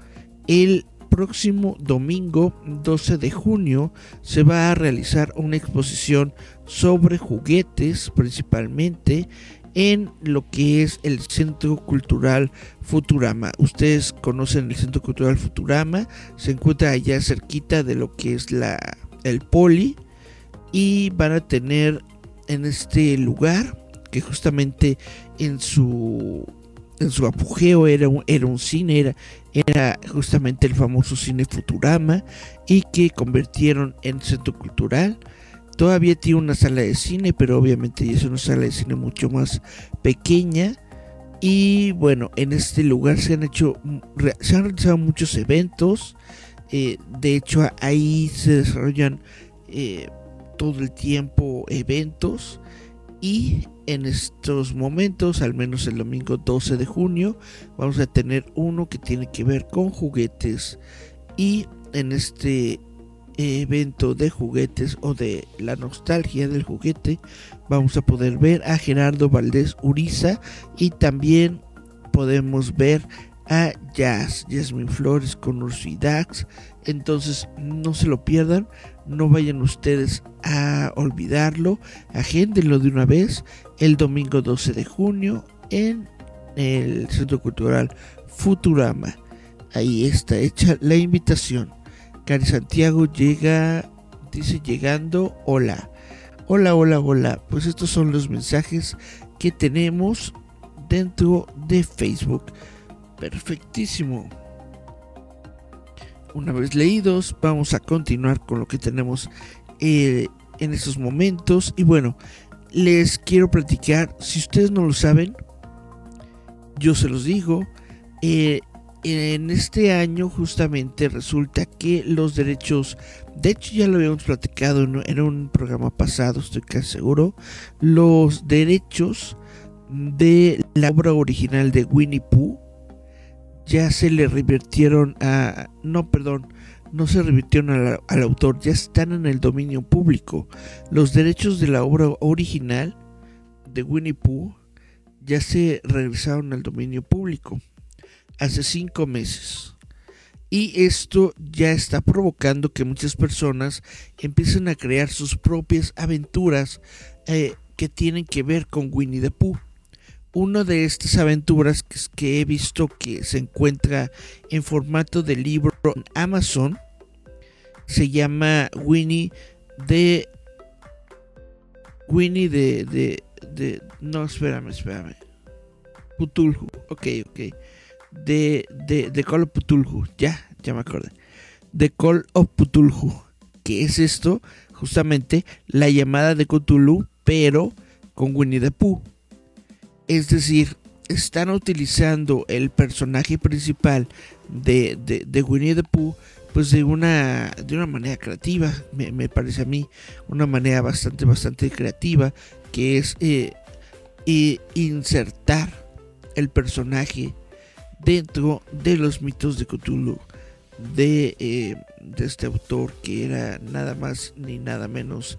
el 0.48 0.86
próximo 1.12 1.76
domingo 1.78 2.54
12 2.66 3.18
de 3.18 3.30
junio 3.30 3.94
se 4.22 4.44
va 4.44 4.72
a 4.72 4.76
realizar 4.76 5.34
una 5.36 5.58
exposición 5.58 6.34
sobre 6.66 7.18
juguetes 7.18 8.10
principalmente 8.16 9.28
en 9.74 10.10
lo 10.24 10.50
que 10.50 10.84
es 10.84 11.02
el 11.04 11.20
Centro 11.20 11.76
Cultural 11.76 12.50
Futurama. 12.82 13.52
Ustedes 13.58 14.14
conocen 14.22 14.72
el 14.72 14.78
Centro 14.78 15.02
Cultural 15.02 15.38
Futurama, 15.38 16.08
se 16.38 16.52
encuentra 16.52 16.92
allá 16.92 17.22
cerquita 17.22 17.84
de 17.84 17.96
lo 17.96 18.12
que 18.14 18.34
es 18.34 18.52
la 18.52 18.80
el 19.24 19.42
Poli 19.42 19.98
y 20.72 21.10
van 21.12 21.34
a 21.34 21.46
tener 21.46 22.04
en 22.48 22.66
este 22.66 23.18
lugar 23.18 23.78
que 24.12 24.22
justamente 24.22 24.98
en 25.40 25.60
su 25.60 26.46
en 27.04 27.12
su 27.12 27.26
apogeo 27.26 27.88
era 27.88 28.08
un, 28.08 28.24
era 28.28 28.46
un 28.46 28.60
cine, 28.60 29.00
era, 29.00 29.16
era 29.54 30.00
justamente 30.12 30.68
el 30.68 30.76
famoso 30.76 31.16
cine 31.16 31.46
Futurama 31.46 32.24
y 32.68 32.84
que 32.94 33.10
convirtieron 33.10 33.96
en 34.04 34.22
centro 34.22 34.58
cultural 34.58 35.20
Todavía 35.82 36.14
tiene 36.14 36.38
una 36.38 36.54
sala 36.54 36.82
de 36.82 36.94
cine, 36.94 37.34
pero 37.34 37.58
obviamente 37.58 38.10
es 38.10 38.24
una 38.24 38.38
sala 38.38 38.62
de 38.62 38.72
cine 38.72 38.94
mucho 38.94 39.30
más 39.30 39.64
pequeña. 40.04 40.76
Y 41.40 41.94
bueno, 41.94 42.30
en 42.36 42.54
este 42.54 42.84
lugar 42.84 43.18
se 43.18 43.34
han 43.34 43.42
hecho, 43.42 43.74
se 44.42 44.56
han 44.56 44.66
realizado 44.66 44.98
muchos 44.98 45.36
eventos. 45.36 46.16
Eh, 46.72 46.98
de 47.20 47.36
hecho, 47.36 47.68
ahí 47.82 48.30
se 48.32 48.58
desarrollan 48.58 49.22
eh, 49.68 50.08
todo 50.58 50.82
el 50.82 50.92
tiempo 50.92 51.66
eventos. 51.70 52.60
Y 53.20 53.68
en 53.94 54.06
estos 54.06 54.74
momentos, 54.74 55.42
al 55.42 55.54
menos 55.54 55.86
el 55.88 55.98
domingo 55.98 56.38
12 56.38 56.78
de 56.78 56.86
junio, 56.86 57.38
vamos 57.78 58.00
a 58.00 58.06
tener 58.06 58.46
uno 58.56 58.88
que 58.88 58.98
tiene 58.98 59.30
que 59.32 59.44
ver 59.44 59.68
con 59.68 59.90
juguetes. 59.90 60.80
Y 61.36 61.66
en 61.94 62.12
este 62.12 62.80
evento 63.38 64.14
de 64.16 64.30
juguetes 64.30 64.98
o 65.02 65.14
de 65.14 65.48
la 65.60 65.76
nostalgia 65.76 66.48
del 66.48 66.64
juguete, 66.64 67.20
vamos 67.70 67.98
a 67.98 68.02
poder 68.02 68.38
ver 68.38 68.64
a 68.64 68.78
Gerardo 68.78 69.30
Valdés 69.30 69.76
Uriza 69.82 70.40
y 70.78 70.92
también 70.92 71.62
podemos 72.14 72.76
ver 72.76 73.02
a 73.48 73.74
Jazz, 73.94 74.46
Jasmine 74.50 74.90
Flores 74.90 75.36
con 75.36 75.62
Ursi 75.62 75.98
Dax. 75.98 76.48
Entonces 76.86 77.50
no 77.58 77.94
se 77.94 78.08
lo 78.08 78.24
pierdan, 78.24 78.68
no 79.06 79.30
vayan 79.30 79.62
ustedes 79.62 80.24
a 80.44 80.92
olvidarlo, 80.96 81.80
agéndenlo 82.14 82.80
de 82.80 82.90
una 82.90 83.06
vez 83.06 83.44
el 83.80 83.98
domingo 83.98 84.42
12 84.42 84.74
de 84.74 84.86
junio 84.86 85.46
en 85.70 86.08
el 86.56 87.10
Centro 87.10 87.42
Cultural 87.42 87.96
Futurama. 88.28 89.16
Ahí 89.74 90.06
está 90.06 90.38
hecha 90.38 90.78
la 90.82 90.96
invitación. 90.96 91.74
Cari 92.26 92.46
Santiago 92.46 93.06
llega, 93.06 93.90
dice 94.32 94.60
llegando, 94.64 95.36
hola. 95.46 95.90
Hola, 96.48 96.76
hola, 96.76 97.00
hola. 97.00 97.42
Pues 97.50 97.66
estos 97.66 97.90
son 97.90 98.12
los 98.12 98.30
mensajes 98.30 98.98
que 99.40 99.52
tenemos 99.52 100.34
dentro 100.90 101.48
de 101.68 101.84
Facebook. 101.84 102.52
Perfectísimo. 103.18 104.30
Una 106.34 106.52
vez 106.54 106.76
leídos, 106.76 107.36
vamos 107.42 107.74
a 107.74 107.80
continuar 107.80 108.46
con 108.46 108.60
lo 108.60 108.68
que 108.68 108.78
tenemos 108.78 109.30
eh, 109.80 110.28
en 110.60 110.74
estos 110.74 110.98
momentos. 110.98 111.74
Y 111.76 111.84
bueno, 111.84 112.18
les 112.72 113.18
quiero 113.18 113.52
platicar, 113.52 114.16
si 114.20 114.40
ustedes 114.40 114.72
no 114.72 114.86
lo 114.86 114.94
saben, 114.94 115.36
yo 116.80 116.96
se 116.96 117.10
los 117.10 117.26
digo, 117.26 117.68
eh, 118.22 118.62
en 119.04 119.50
este 119.50 119.94
año 119.94 120.30
justamente 120.30 121.10
resulta 121.10 121.66
que 121.66 122.04
los 122.06 122.36
derechos, 122.36 122.98
de 123.36 123.52
hecho 123.52 123.74
ya 123.74 123.88
lo 123.88 123.98
habíamos 123.98 124.24
platicado 124.24 124.84
en, 124.84 125.20
un 125.20 125.50
programa 125.50 125.90
pasado, 125.90 126.40
estoy 126.40 126.62
casi 126.62 126.92
seguro, 126.92 127.36
los 127.80 128.48
derechos 128.48 129.36
de 129.90 130.64
la 130.76 130.90
obra 130.90 131.14
original 131.14 131.72
de 131.72 131.84
Winnie 131.86 132.22
Pooh 132.22 132.61
ya 133.66 133.92
se 133.92 134.10
le 134.10 134.28
revirtieron 134.28 135.16
a, 135.22 135.70
no, 135.84 136.10
perdón, 136.12 136.54
no 136.92 137.08
se 137.08 137.24
revirtieron 137.24 138.00
al 138.08 138.22
autor, 138.22 138.60
ya 138.60 138.72
están 138.72 139.14
en 139.14 139.26
el 139.26 139.40
dominio 139.40 139.82
público. 139.82 140.48
Los 140.90 141.14
derechos 141.14 141.60
de 141.60 141.68
la 141.68 141.84
obra 141.84 142.10
original 142.20 142.98
de 143.70 143.84
Winnie 143.84 144.14
Pooh 144.14 144.54
ya 145.24 145.40
se 145.40 145.82
regresaron 145.84 146.52
al 146.54 146.64
dominio 146.64 147.02
público 147.02 147.60
hace 148.40 148.64
cinco 148.64 149.08
meses. 149.08 149.76
Y 150.50 150.84
esto 150.84 151.34
ya 151.40 151.72
está 151.72 152.02
provocando 152.02 152.74
que 152.74 152.84
muchas 152.84 153.16
personas 153.16 153.84
empiecen 154.20 154.68
a 154.68 154.76
crear 154.76 155.08
sus 155.08 155.38
propias 155.38 155.94
aventuras 155.96 156.82
eh, 157.26 157.56
que 157.78 157.88
tienen 157.88 158.26
que 158.26 158.44
ver 158.44 158.68
con 158.68 158.90
Winnie 158.92 159.22
the 159.22 159.32
Pooh. 159.32 159.58
Una 160.34 160.64
de 160.64 160.86
estas 160.86 161.18
aventuras 161.18 161.84
que, 161.84 162.00
que 162.16 162.42
he 162.42 162.46
visto 162.46 162.88
que 162.88 163.24
se 163.24 163.38
encuentra 163.38 164.12
en 164.50 164.64
formato 164.64 165.24
de 165.24 165.36
libro 165.36 165.74
en 165.96 166.04
Amazon 166.16 166.78
se 167.86 168.10
llama 168.10 168.70
Winnie 168.76 169.32
de 169.88 170.28
Winnie 172.08 172.48
de, 172.48 172.86
de, 172.86 173.24
de 173.50 173.82
no 174.00 174.24
espérame 174.24 174.70
espérame 174.70 175.16
Putulhu 176.18 176.68
ok 176.90 177.08
ok 177.26 177.40
de, 178.12 178.66
de, 179.12 179.24
Call 179.24 179.44
of 179.44 179.50
Putulhu. 179.52 180.06
Ya, 180.18 180.40
ya 180.62 180.74
me 180.74 180.82
acordé. 180.82 181.10
The 181.76 181.90
Call 181.90 182.26
of 182.34 182.48
Putulhu. 182.56 183.24
¿Qué 183.64 183.84
es 183.84 184.00
esto? 184.00 184.42
Justamente 184.74 185.46
la 185.68 185.90
llamada 185.90 186.36
de 186.36 186.46
Cthulhu, 186.46 187.08
pero 187.24 187.74
con 188.14 188.36
Winnie 188.36 188.60
the 188.60 188.72
Pooh. 188.72 189.02
Es 190.12 190.28
decir, 190.28 190.76
están 191.08 191.50
utilizando 191.50 192.44
el 192.50 192.70
personaje 192.70 193.38
principal 193.38 194.10
de, 194.50 194.98
de, 195.26 195.42
Winnie 195.42 195.74
the 195.74 195.84
Pooh 195.84 196.18
pues 196.54 196.70
de 196.70 196.84
una 196.84 197.52
de 197.52 197.78
una 197.78 197.86
manera 197.86 198.18
creativa 198.18 198.74
me, 198.92 199.30
parece 199.30 199.62
a 199.62 199.66
mí 199.66 199.88
una 200.28 200.46
manera 200.46 200.82
bastante 200.82 201.24
bastante 201.24 201.72
creativa 201.72 202.34
que 202.74 202.98
es 202.98 203.16
eh, 203.22 203.54
insertar 204.74 205.70
el 206.36 206.50
personaje 206.50 207.34
dentro 208.04 208.64
de 208.74 208.98
los 208.98 209.22
mitos 209.22 209.58
de 209.58 209.66
Cthulhu 209.66 210.20
eh, 210.98 211.76
de 212.02 212.26
este 212.26 212.48
autor 212.48 212.92
que 213.02 213.28
era 213.28 213.60
nada 213.60 213.96
más 213.96 214.34
ni 214.36 214.60
nada 214.60 214.90
menos 214.90 215.38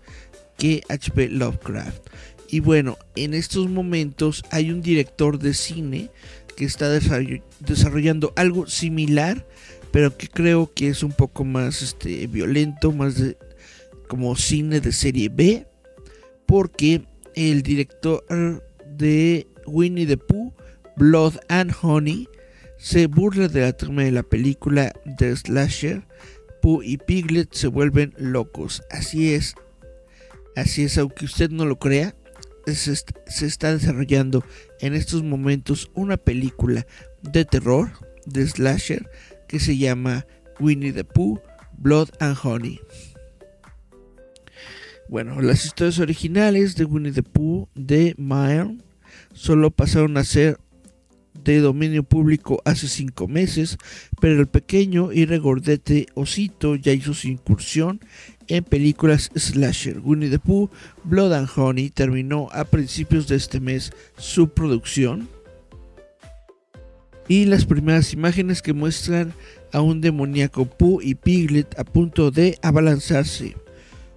que 0.57 0.83
H.P. 0.89 1.29
Lovecraft. 1.29 2.07
Y 2.53 2.61
bueno, 2.61 2.99
en 3.17 3.33
estos 3.33 3.71
momentos 3.71 4.45
hay 4.51 4.71
un 4.71 4.83
director 4.83 5.39
de 5.39 5.55
cine 5.55 6.11
que 6.55 6.67
está 6.67 6.91
desarrollando 6.91 8.35
algo 8.37 8.67
similar, 8.67 9.47
pero 9.91 10.19
que 10.19 10.29
creo 10.29 10.71
que 10.71 10.89
es 10.89 11.03
un 11.03 11.13
poco 11.13 11.47
más 11.47 11.81
este, 11.81 12.27
violento, 12.27 12.93
más 12.93 13.17
de, 13.17 13.39
como 14.07 14.37
cine 14.37 14.81
de 14.83 14.93
serie 14.93 15.31
B, 15.31 15.67
porque 16.45 17.07
el 17.35 17.63
director 17.63 18.23
de 18.99 19.47
Winnie 19.67 20.07
the 20.07 20.19
Pooh, 20.19 20.53
Blood 20.99 21.37
and 21.49 21.73
Honey, 21.81 22.29
se 22.77 23.07
burla 23.07 23.49
de 23.49 23.63
la 23.63 23.73
trama 23.73 24.03
de 24.03 24.13
la 24.13 24.25
película 24.25 24.93
The 25.17 25.35
Slasher. 25.35 26.03
Pooh 26.61 26.83
y 26.83 26.99
Piglet 26.99 27.55
se 27.55 27.69
vuelven 27.69 28.13
locos. 28.19 28.83
Así 28.91 29.33
es. 29.33 29.55
Así 30.55 30.85
es, 30.85 30.99
aunque 30.99 31.25
usted 31.25 31.49
no 31.49 31.65
lo 31.65 31.79
crea, 31.79 32.15
se, 32.67 33.47
está 33.47 33.73
desarrollando 33.73 34.45
en 34.81 34.95
estos 34.95 35.23
momentos 35.23 35.91
una 35.95 36.17
película 36.17 36.87
de 37.23 37.45
terror 37.45 37.91
de 38.27 38.47
slasher 38.47 39.09
que 39.49 39.59
se 39.59 39.77
llama 39.77 40.27
Winnie 40.61 40.93
the 40.93 41.05
Pooh, 41.05 41.41
Blood 41.79 42.11
and 42.21 42.37
Honey. 42.43 42.81
Bueno, 45.09 45.41
las 45.41 45.65
historias 45.65 45.99
originales 45.99 46.77
de 46.77 46.85
Winnie 46.85 47.13
the 47.13 47.23
Pooh 47.23 47.69
de 47.75 48.15
Meyer 48.17 48.69
solo 49.35 49.71
pasaron 49.71 50.17
a 50.17 50.25
ser 50.25 50.59
de 51.45 51.61
dominio 51.61 52.03
público 52.03 52.63
hace 52.65 52.89
cinco 52.89 53.27
meses, 53.27 53.79
pero 54.21 54.41
el 54.41 54.49
pequeño 54.49 55.13
y 55.13 55.25
regordete 55.25 56.07
osito 56.15 56.77
ya 56.77 56.93
hizo 56.93 57.15
su 57.15 57.29
incursión 57.29 58.01
en 58.53 58.65
películas 58.65 59.31
slasher. 59.35 59.99
Winnie 60.05 60.29
the 60.29 60.39
Pooh, 60.39 60.69
Blood 61.05 61.33
and 61.33 61.49
Honey 61.57 61.89
terminó 61.89 62.51
a 62.53 62.65
principios 62.65 63.27
de 63.27 63.37
este 63.37 63.61
mes 63.61 63.93
su 64.19 64.51
producción. 64.51 65.27
Y 67.29 67.47
las 67.47 67.65
primeras 67.65 68.13
imágenes 68.13 68.61
que 68.61 68.75
muestran 68.75 69.33
a 69.73 69.81
un 69.81 70.03
demoníaco 70.03 70.67
Pooh 70.67 71.01
y 71.01 71.15
Piglet 71.15 71.79
a 71.79 71.85
punto 71.85 72.31
de 72.31 72.59
abalanzarse 72.61 73.57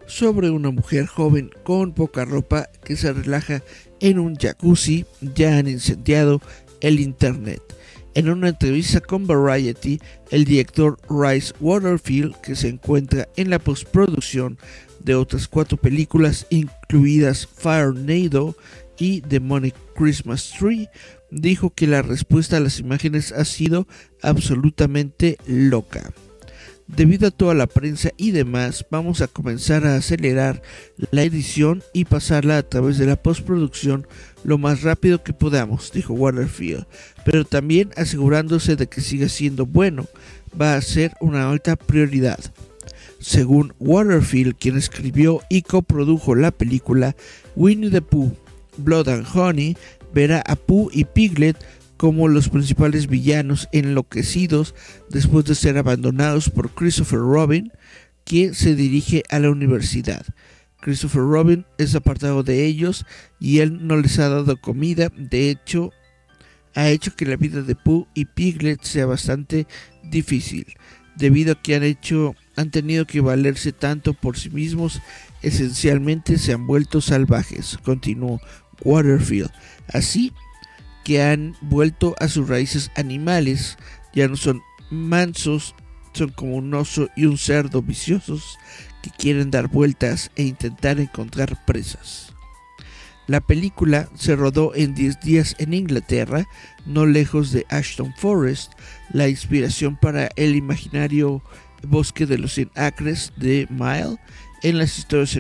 sobre 0.06 0.50
una 0.50 0.70
mujer 0.70 1.06
joven 1.06 1.50
con 1.64 1.94
poca 1.94 2.26
ropa 2.26 2.68
que 2.84 2.98
se 2.98 3.14
relaja 3.14 3.64
en 4.02 4.20
un 4.20 4.36
jacuzzi 4.36 5.06
ya 5.34 5.58
han 5.58 5.70
incendiado 5.70 6.42
el 6.82 7.00
Internet. 7.00 7.62
En 8.16 8.30
una 8.30 8.48
entrevista 8.48 9.02
con 9.02 9.28
Variety, 9.28 10.00
el 10.32 10.46
director 10.46 10.98
Rice 11.10 11.54
Waterfield, 11.60 12.40
que 12.40 12.56
se 12.56 12.70
encuentra 12.70 13.28
en 13.36 13.50
la 13.50 13.60
postproducción 13.60 14.58
de 15.02 15.16
otras 15.16 15.50
cuatro 15.50 15.78
películas, 15.78 16.48
incluidas 16.50 17.46
Fire 17.46 17.94
Nado 17.94 18.56
y 18.98 19.20
Demonic 19.20 19.76
Christmas 19.98 20.54
Tree, 20.58 20.88
dijo 21.30 21.72
que 21.72 21.88
la 21.88 22.04
respuesta 22.04 22.56
a 22.56 22.62
las 22.62 22.80
imágenes 22.80 23.34
ha 23.34 23.44
sido 23.44 23.86
absolutamente 24.22 25.38
loca. 25.46 26.14
Debido 26.88 27.28
a 27.28 27.32
toda 27.32 27.56
la 27.56 27.66
prensa 27.66 28.12
y 28.16 28.30
demás, 28.30 28.86
vamos 28.92 29.22
a 29.22 29.28
comenzar 29.28 29.88
a 29.88 29.96
acelerar 29.96 30.62
la 31.10 31.24
edición 31.24 31.84
y 31.94 32.06
pasarla 32.06 32.60
a 32.60 32.64
través 32.64 33.00
de 33.00 33.08
la 33.08 33.16
postproducción 33.16 34.08
lo 34.44 34.60
más 34.60 34.84
rápido 34.84 35.24
que 35.24 35.34
podamos, 35.34 35.92
dijo 35.92 36.14
Waterfield, 36.14 36.86
pero 37.26 37.44
también 37.44 37.90
asegurándose 37.98 38.76
de 38.76 38.86
que 38.86 39.02
siga 39.02 39.30
siendo 39.30 39.66
bueno, 39.66 40.06
va 40.60 40.76
a 40.76 40.82
ser 40.82 41.14
una 41.22 41.50
alta 41.50 41.76
prioridad. 41.76 42.40
Según 43.20 43.74
Waterfield, 43.80 44.56
quien 44.56 44.78
escribió 44.78 45.42
y 45.50 45.64
coprodujo 45.64 46.36
la 46.36 46.52
película, 46.52 47.16
Winnie 47.56 47.90
the 47.90 48.04
Pooh, 48.04 48.38
Blood 48.78 49.10
and 49.10 49.26
Honey 49.34 49.76
verá 50.14 50.44
a 50.46 50.56
Pooh 50.56 50.90
y 50.94 51.04
Piglet 51.04 51.58
como 51.98 52.28
los 52.28 52.50
principales 52.50 53.08
villanos 53.08 53.68
enloquecidos 53.72 54.76
después 55.10 55.46
de 55.46 55.56
ser 55.56 55.78
abandonados 55.78 56.50
por 56.50 56.72
Christopher 56.72 57.20
Robin, 57.20 57.72
que 58.24 58.54
se 58.54 58.76
dirige 58.76 59.24
a 59.30 59.40
la 59.40 59.52
universidad. 59.52 60.26
Christopher 60.82 61.22
Robin 61.22 61.66
es 61.78 61.96
apartado 61.96 62.44
de 62.44 62.66
ellos 62.66 63.06
y 63.40 63.60
él 63.60 63.88
no 63.88 63.98
les 63.98 64.20
ha 64.20 64.30
dado 64.30 64.60
comida, 64.60 65.12
de 65.16 65.50
hecho 65.50 65.92
ha 66.76 66.90
hecho 66.90 67.16
que 67.16 67.26
la 67.26 67.38
vida 67.38 67.62
de 67.62 67.76
Pooh 67.76 68.08
y 68.14 68.26
Piglet 68.26 68.84
sea 68.84 69.06
bastante 69.06 69.66
difícil, 70.04 70.66
debido 71.16 71.54
a 71.54 71.62
que 71.62 71.76
han 71.76 71.84
hecho 71.84 72.36
han 72.58 72.72
tenido 72.72 73.06
que 73.06 73.22
valerse 73.22 73.72
tanto 73.72 74.14
por 74.14 74.38
sí 74.38 74.50
mismos, 74.50 75.02
esencialmente 75.42 76.38
se 76.38 76.54
han 76.54 76.68
vuelto 76.68 77.02
salvajes, 77.02 77.78
continuó 77.84 78.40
Waterfield. 78.84 79.52
Así 79.88 80.32
que 81.06 81.22
han 81.22 81.56
vuelto 81.62 82.16
a 82.20 82.28
sus 82.28 82.50
raíces 82.50 82.92
animales, 82.96 83.78
ya 84.14 84.28
no 84.28 84.36
son 84.36 84.62
mansos, 84.90 85.76
son 86.14 86.30
como 86.30 86.56
un 86.56 86.74
oso 86.74 87.10
y 87.16 87.26
un 87.26 87.38
cerdo 87.38 87.82
viciosos 87.82 88.58
que 89.04 89.12
quieren 89.12 89.52
dar 89.52 89.68
vueltas 89.68 90.32
e 90.36 90.44
intentar 90.44 91.00
encontrar 91.00 91.64
presas. 91.66 92.34
La 93.28 93.40
película 93.40 94.10
se 94.16 94.36
rodó 94.36 94.74
en 94.76 94.96
10 94.96 95.20
días 95.22 95.56
en 95.60 95.74
Inglaterra, 95.74 96.48
no 96.86 97.06
lejos 97.06 97.52
de 97.52 97.66
Ashton 97.70 98.14
Forest, 98.18 98.74
la 99.14 99.30
inspiración 99.30 99.98
para 99.98 100.30
el 100.36 100.56
imaginario 100.56 101.44
Bosque 101.88 102.26
de 102.26 102.40
los 102.40 102.54
Cien 102.54 102.72
Acres 102.76 103.32
de 103.38 103.68
Mile 103.70 104.18
en 104.64 104.78
las 104.78 104.98
historias 104.98 105.38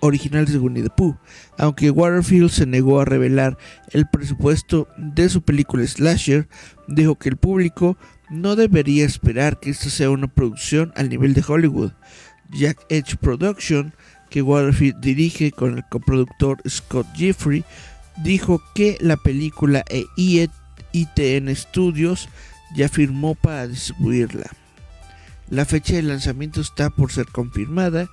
originales 0.00 0.52
de 0.52 0.58
Winnie 0.58 0.82
the 0.82 0.90
Pooh, 0.90 1.16
aunque 1.58 1.90
Waterfield 1.90 2.50
se 2.50 2.66
negó 2.66 3.00
a 3.00 3.04
revelar 3.04 3.58
el 3.92 4.06
presupuesto 4.08 4.88
de 4.96 5.28
su 5.28 5.42
película 5.42 5.86
Slasher, 5.86 6.48
dijo 6.88 7.16
que 7.16 7.28
el 7.28 7.36
público 7.36 7.96
no 8.30 8.56
debería 8.56 9.04
esperar 9.04 9.60
que 9.60 9.70
esta 9.70 9.90
sea 9.90 10.10
una 10.10 10.28
producción 10.28 10.92
al 10.96 11.08
nivel 11.08 11.34
de 11.34 11.44
Hollywood. 11.46 11.92
Jack 12.50 12.84
Edge 12.88 13.16
Production, 13.16 13.94
que 14.30 14.42
Waterfield 14.42 15.00
dirige 15.00 15.50
con 15.50 15.76
el 15.76 15.84
coproductor 15.90 16.62
Scott 16.68 17.06
Jeffrey, 17.14 17.64
dijo 18.22 18.62
que 18.74 18.96
la 19.00 19.16
película 19.16 19.84
e 19.90 20.04
ITN 20.92 21.54
Studios 21.54 22.28
ya 22.74 22.88
firmó 22.88 23.34
para 23.34 23.68
distribuirla. 23.68 24.50
La 25.50 25.64
fecha 25.64 25.94
de 25.94 26.02
lanzamiento 26.02 26.60
está 26.60 26.90
por 26.90 27.12
ser 27.12 27.26
confirmada 27.26 28.08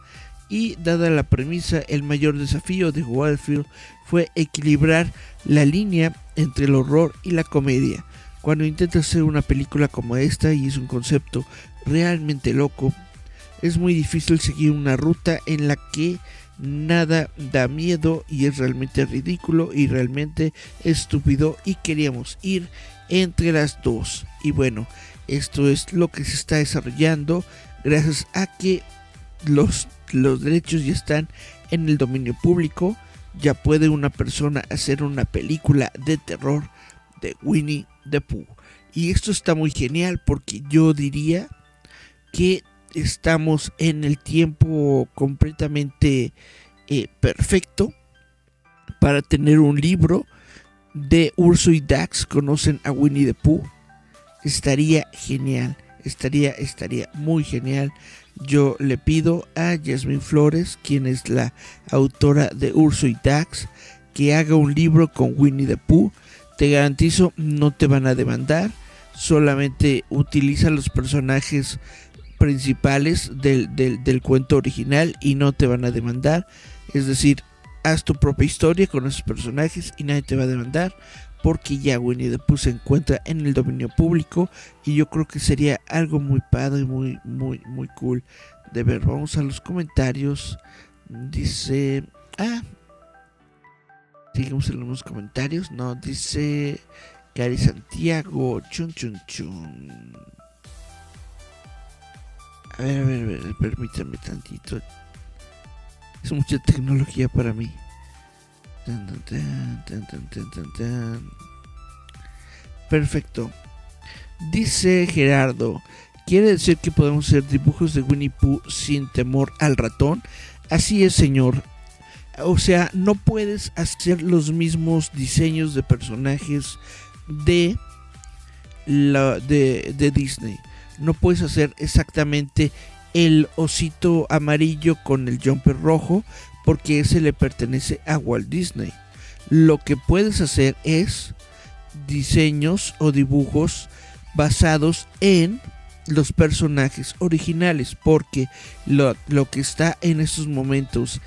y 0.52 0.76
dada 0.76 1.10
la 1.10 1.24
premisa, 1.24 1.80
el 1.88 2.04
mayor 2.04 2.38
desafío 2.38 2.92
de 2.92 3.04
Wildfield 3.04 3.66
fue 4.06 4.28
equilibrar 4.36 5.12
la 5.46 5.64
línea 5.64 6.14
entre 6.36 6.66
el 6.66 6.76
horror 6.76 7.14
y 7.24 7.32
la 7.32 7.46
comedia. 7.46 8.04
Cuando 8.42 8.66
intenta 8.66 9.00
hacer 9.00 9.24
una 9.24 9.42
película 9.42 9.88
como 9.88 10.18
esta 10.18 10.54
y 10.54 10.68
es 10.68 10.76
un 10.76 10.88
concepto 10.88 11.46
realmente 11.86 12.54
loco, 12.54 12.94
es 13.62 13.78
muy 13.78 13.94
difícil 13.94 14.42
seguir 14.42 14.72
una 14.72 14.98
ruta 14.98 15.40
en 15.46 15.70
la 15.70 15.78
que 15.94 16.18
nada 16.60 17.30
da 17.38 17.70
miedo 17.70 18.26
y 18.28 18.46
es 18.46 18.58
realmente 18.58 19.06
ridículo 19.06 19.72
y 19.74 19.88
realmente 19.88 20.54
estúpido 20.84 21.56
y 21.64 21.76
queríamos 21.76 22.38
ir 22.42 22.68
entre 23.08 23.54
las 23.54 23.82
dos. 23.84 24.26
Y 24.44 24.52
bueno, 24.52 24.86
esto 25.30 25.70
es 25.70 25.94
lo 25.94 26.10
que 26.10 26.26
se 26.26 26.34
está 26.34 26.58
desarrollando 26.58 27.46
gracias 27.86 28.28
a 28.34 28.48
que 28.48 28.84
los 29.46 29.88
los 30.14 30.42
derechos 30.42 30.86
ya 30.86 30.94
están 30.94 31.30
en 31.72 31.90
el 31.90 31.98
dominio 31.98 32.36
público. 32.42 32.98
Ya 33.40 33.54
puede 33.54 33.90
una 33.90 34.10
persona 34.10 34.64
hacer 34.70 35.04
una 35.04 35.26
película 35.26 35.92
de 36.06 36.18
terror 36.18 36.64
de 37.22 37.36
Winnie 37.42 37.88
the 38.10 38.22
Pooh. 38.22 38.48
Y 38.94 39.12
esto 39.12 39.32
está 39.32 39.56
muy 39.56 39.72
genial 39.72 40.22
porque 40.26 40.62
yo 40.70 40.94
diría 40.94 41.48
que 42.34 42.64
estamos 42.94 43.72
en 43.78 44.04
el 44.04 44.18
tiempo 44.18 45.08
completamente 45.16 46.34
eh, 46.88 47.08
perfecto 47.22 47.94
para 49.00 49.22
tener 49.22 49.60
un 49.60 49.80
libro 49.80 50.26
de 50.94 51.32
Urso 51.38 51.72
y 51.72 51.80
Dax 51.80 52.26
conocen 52.26 52.82
a 52.84 52.92
Winnie 52.92 53.26
the 53.26 53.34
Pooh. 53.34 53.64
Estaría 54.44 55.08
genial, 55.14 55.78
estaría, 56.04 56.52
estaría 56.52 57.10
muy 57.14 57.46
genial 57.46 57.94
yo 58.46 58.76
le 58.80 58.98
pido 58.98 59.48
a 59.56 59.78
Jasmine 59.84 60.20
Flores, 60.20 60.78
quien 60.84 61.08
es 61.08 61.30
la 61.30 61.54
autora 61.90 62.50
de 62.50 62.74
Urso 62.74 63.08
y 63.08 63.18
Dax, 63.24 63.68
que 64.14 64.36
haga 64.36 64.56
un 64.56 64.74
libro 64.74 65.12
con 65.12 65.34
Winnie 65.38 65.68
the 65.68 65.78
Pooh. 65.78 66.12
Te 66.58 66.70
garantizo, 66.70 67.34
no 67.38 67.72
te 67.72 67.88
van 67.88 68.08
a 68.08 68.16
demandar. 68.16 68.72
Solamente 69.16 70.04
utiliza 70.10 70.70
los 70.70 70.90
personajes 70.90 71.80
principales 72.38 73.32
del, 73.42 73.76
del 73.76 74.22
cuento 74.22 74.58
original 74.58 75.16
y 75.22 75.36
no 75.36 75.54
te 75.54 75.68
van 75.68 75.86
a 75.86 75.92
demandar. 75.92 76.48
Es 76.94 77.08
decir, 77.08 77.44
haz 77.84 78.04
tu 78.04 78.16
propia 78.16 78.46
historia 78.46 78.88
con 78.88 79.08
esos 79.08 79.22
personajes 79.22 79.94
y 79.98 80.04
nadie 80.04 80.22
te 80.24 80.36
va 80.36 80.44
a 80.44 80.48
demandar 80.48 80.96
porque 81.44 81.78
ya 81.78 82.00
Winnie 82.00 82.30
the 82.30 82.40
Pooh 82.40 82.58
se 82.58 82.72
encuentra 82.72 83.22
en 83.26 83.46
el 83.46 83.54
dominio 83.54 83.90
público 83.90 84.50
y 84.86 84.96
yo 84.96 85.10
creo 85.10 85.28
que 85.28 85.40
sería 85.40 85.80
algo 85.88 86.20
muy 86.20 86.42
padre, 86.52 86.86
muy, 86.86 87.20
muy, 87.24 87.62
muy 87.66 87.88
cool 87.90 88.24
de 88.72 88.84
ver. 88.84 89.02
Vamos 89.02 89.38
a 89.38 89.44
los 89.44 89.62
comentarios. 89.62 90.58
Dice, 91.10 92.04
ah, 92.38 92.62
seguimos 94.34 94.70
en 94.70 94.88
los 94.88 95.04
comentarios. 95.04 95.72
No, 95.72 95.96
dice 95.96 96.80
Cari 97.36 97.58
Santiago, 97.58 98.62
chun 98.70 98.94
chun 98.94 99.20
chun. 99.28 100.14
A 102.78 102.84
ver, 102.84 103.02
a 103.02 103.06
ver, 103.06 103.24
a 103.24 103.44
ver, 103.44 103.56
permítame 103.60 104.18
tantito. 104.18 104.80
Es 106.24 106.32
mucha 106.32 106.58
tecnología 106.60 107.28
para 107.28 107.54
mí. 107.54 107.72
Perfecto. 112.90 113.52
Dice 114.52 115.08
Gerardo, 115.08 115.82
¿quiere 116.26 116.48
decir 116.48 116.78
que 116.78 116.92
podemos 116.92 117.28
hacer 117.28 117.48
dibujos 117.48 117.94
de 117.94 118.02
Winnie 118.02 118.32
Pooh 118.32 118.62
sin 118.68 119.08
temor 119.12 119.54
al 119.60 119.78
ratón? 119.78 120.24
Así 120.70 121.04
es, 121.04 121.14
señor. 121.14 121.64
O 122.40 122.58
sea, 122.58 122.90
no 122.94 123.16
puedes 123.16 123.72
hacer 123.76 124.22
los 124.22 124.52
mismos 124.52 125.12
diseños 125.14 125.76
de 125.76 125.84
personajes 125.84 126.80
de, 127.28 127.78
la, 128.86 129.40
de, 129.40 129.94
de 129.96 130.12
Disney. 130.12 130.58
No 130.98 131.14
puedes 131.14 131.42
hacer 131.42 131.74
exactamente 131.78 132.72
el 133.14 133.48
osito 133.56 134.26
amarillo 134.30 134.98
con 135.04 135.28
el 135.28 135.40
jumper 135.44 135.80
rojo 135.82 136.24
porque 136.66 137.00
ese 137.00 137.22
le 137.22 137.34
pertenece 137.34 138.02
a 138.06 138.18
Walt 138.18 138.48
Disney. 138.50 138.94
lo 139.50 139.78
que 139.80 139.98
puedes 139.98 140.40
hacer 140.42 140.76
es 140.84 141.34
diseños 142.08 142.96
o 143.00 143.12
dibujos 143.12 143.90
basados 144.34 145.08
en 145.20 145.60
los 146.08 146.34
personajes 146.34 147.16
originales 147.20 147.96
porque 148.02 148.48
lo, 148.86 149.16
que 149.50 149.60
está 149.60 149.98
en 150.02 150.20
estos 150.20 150.48
momentos 150.48 151.22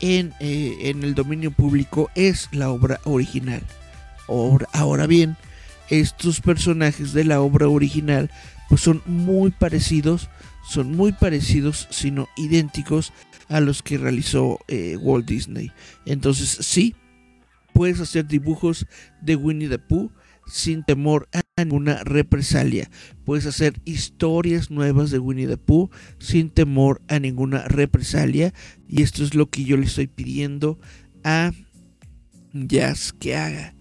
en, 0.00 0.32
eh, 0.40 0.76
en, 0.82 1.04
el 1.04 1.14
dominio 1.14 1.50
público 1.50 2.10
es 2.14 2.48
la 2.52 2.70
obra 2.70 3.00
original 3.04 3.62
ahora, 4.28 4.68
ahora 4.72 5.06
bien 5.06 5.36
estos 5.88 6.40
personajes 6.40 7.12
de 7.12 7.24
la 7.24 7.40
obra 7.40 7.68
original 7.68 8.30
pues 8.68 8.80
son 8.82 9.02
muy 9.04 9.50
parecidos 9.50 10.28
son 10.70 10.96
muy 10.96 11.12
parecidos 11.12 11.88
sino 11.90 12.28
idénticos 12.36 13.12
a 13.48 13.60
los 13.60 13.82
que 13.82 13.98
realizó 13.98 14.58
eh, 14.68 14.96
Walt 14.96 15.26
Disney 15.26 15.72
entonces 16.06 16.58
sí 16.60 16.94
puedes 17.72 18.00
hacer 18.00 18.26
dibujos 18.26 18.86
de 19.20 19.36
Winnie 19.36 19.68
the 19.68 19.78
Pooh 19.78 20.10
sin 20.50 20.82
temor 20.82 21.28
a 21.32 21.42
ninguna 21.56 22.02
represalia. 22.04 22.90
Puedes 23.24 23.46
hacer 23.46 23.80
historias 23.84 24.70
nuevas 24.70 25.10
de 25.10 25.18
Winnie 25.18 25.46
the 25.46 25.56
Pooh 25.56 25.90
sin 26.18 26.50
temor 26.50 27.00
a 27.08 27.18
ninguna 27.18 27.66
represalia. 27.68 28.52
Y 28.88 29.02
esto 29.02 29.22
es 29.22 29.34
lo 29.34 29.48
que 29.48 29.64
yo 29.64 29.76
le 29.76 29.86
estoy 29.86 30.08
pidiendo 30.08 30.78
a 31.24 31.52
Jazz 32.52 33.12
que 33.12 33.36
haga. 33.36 33.74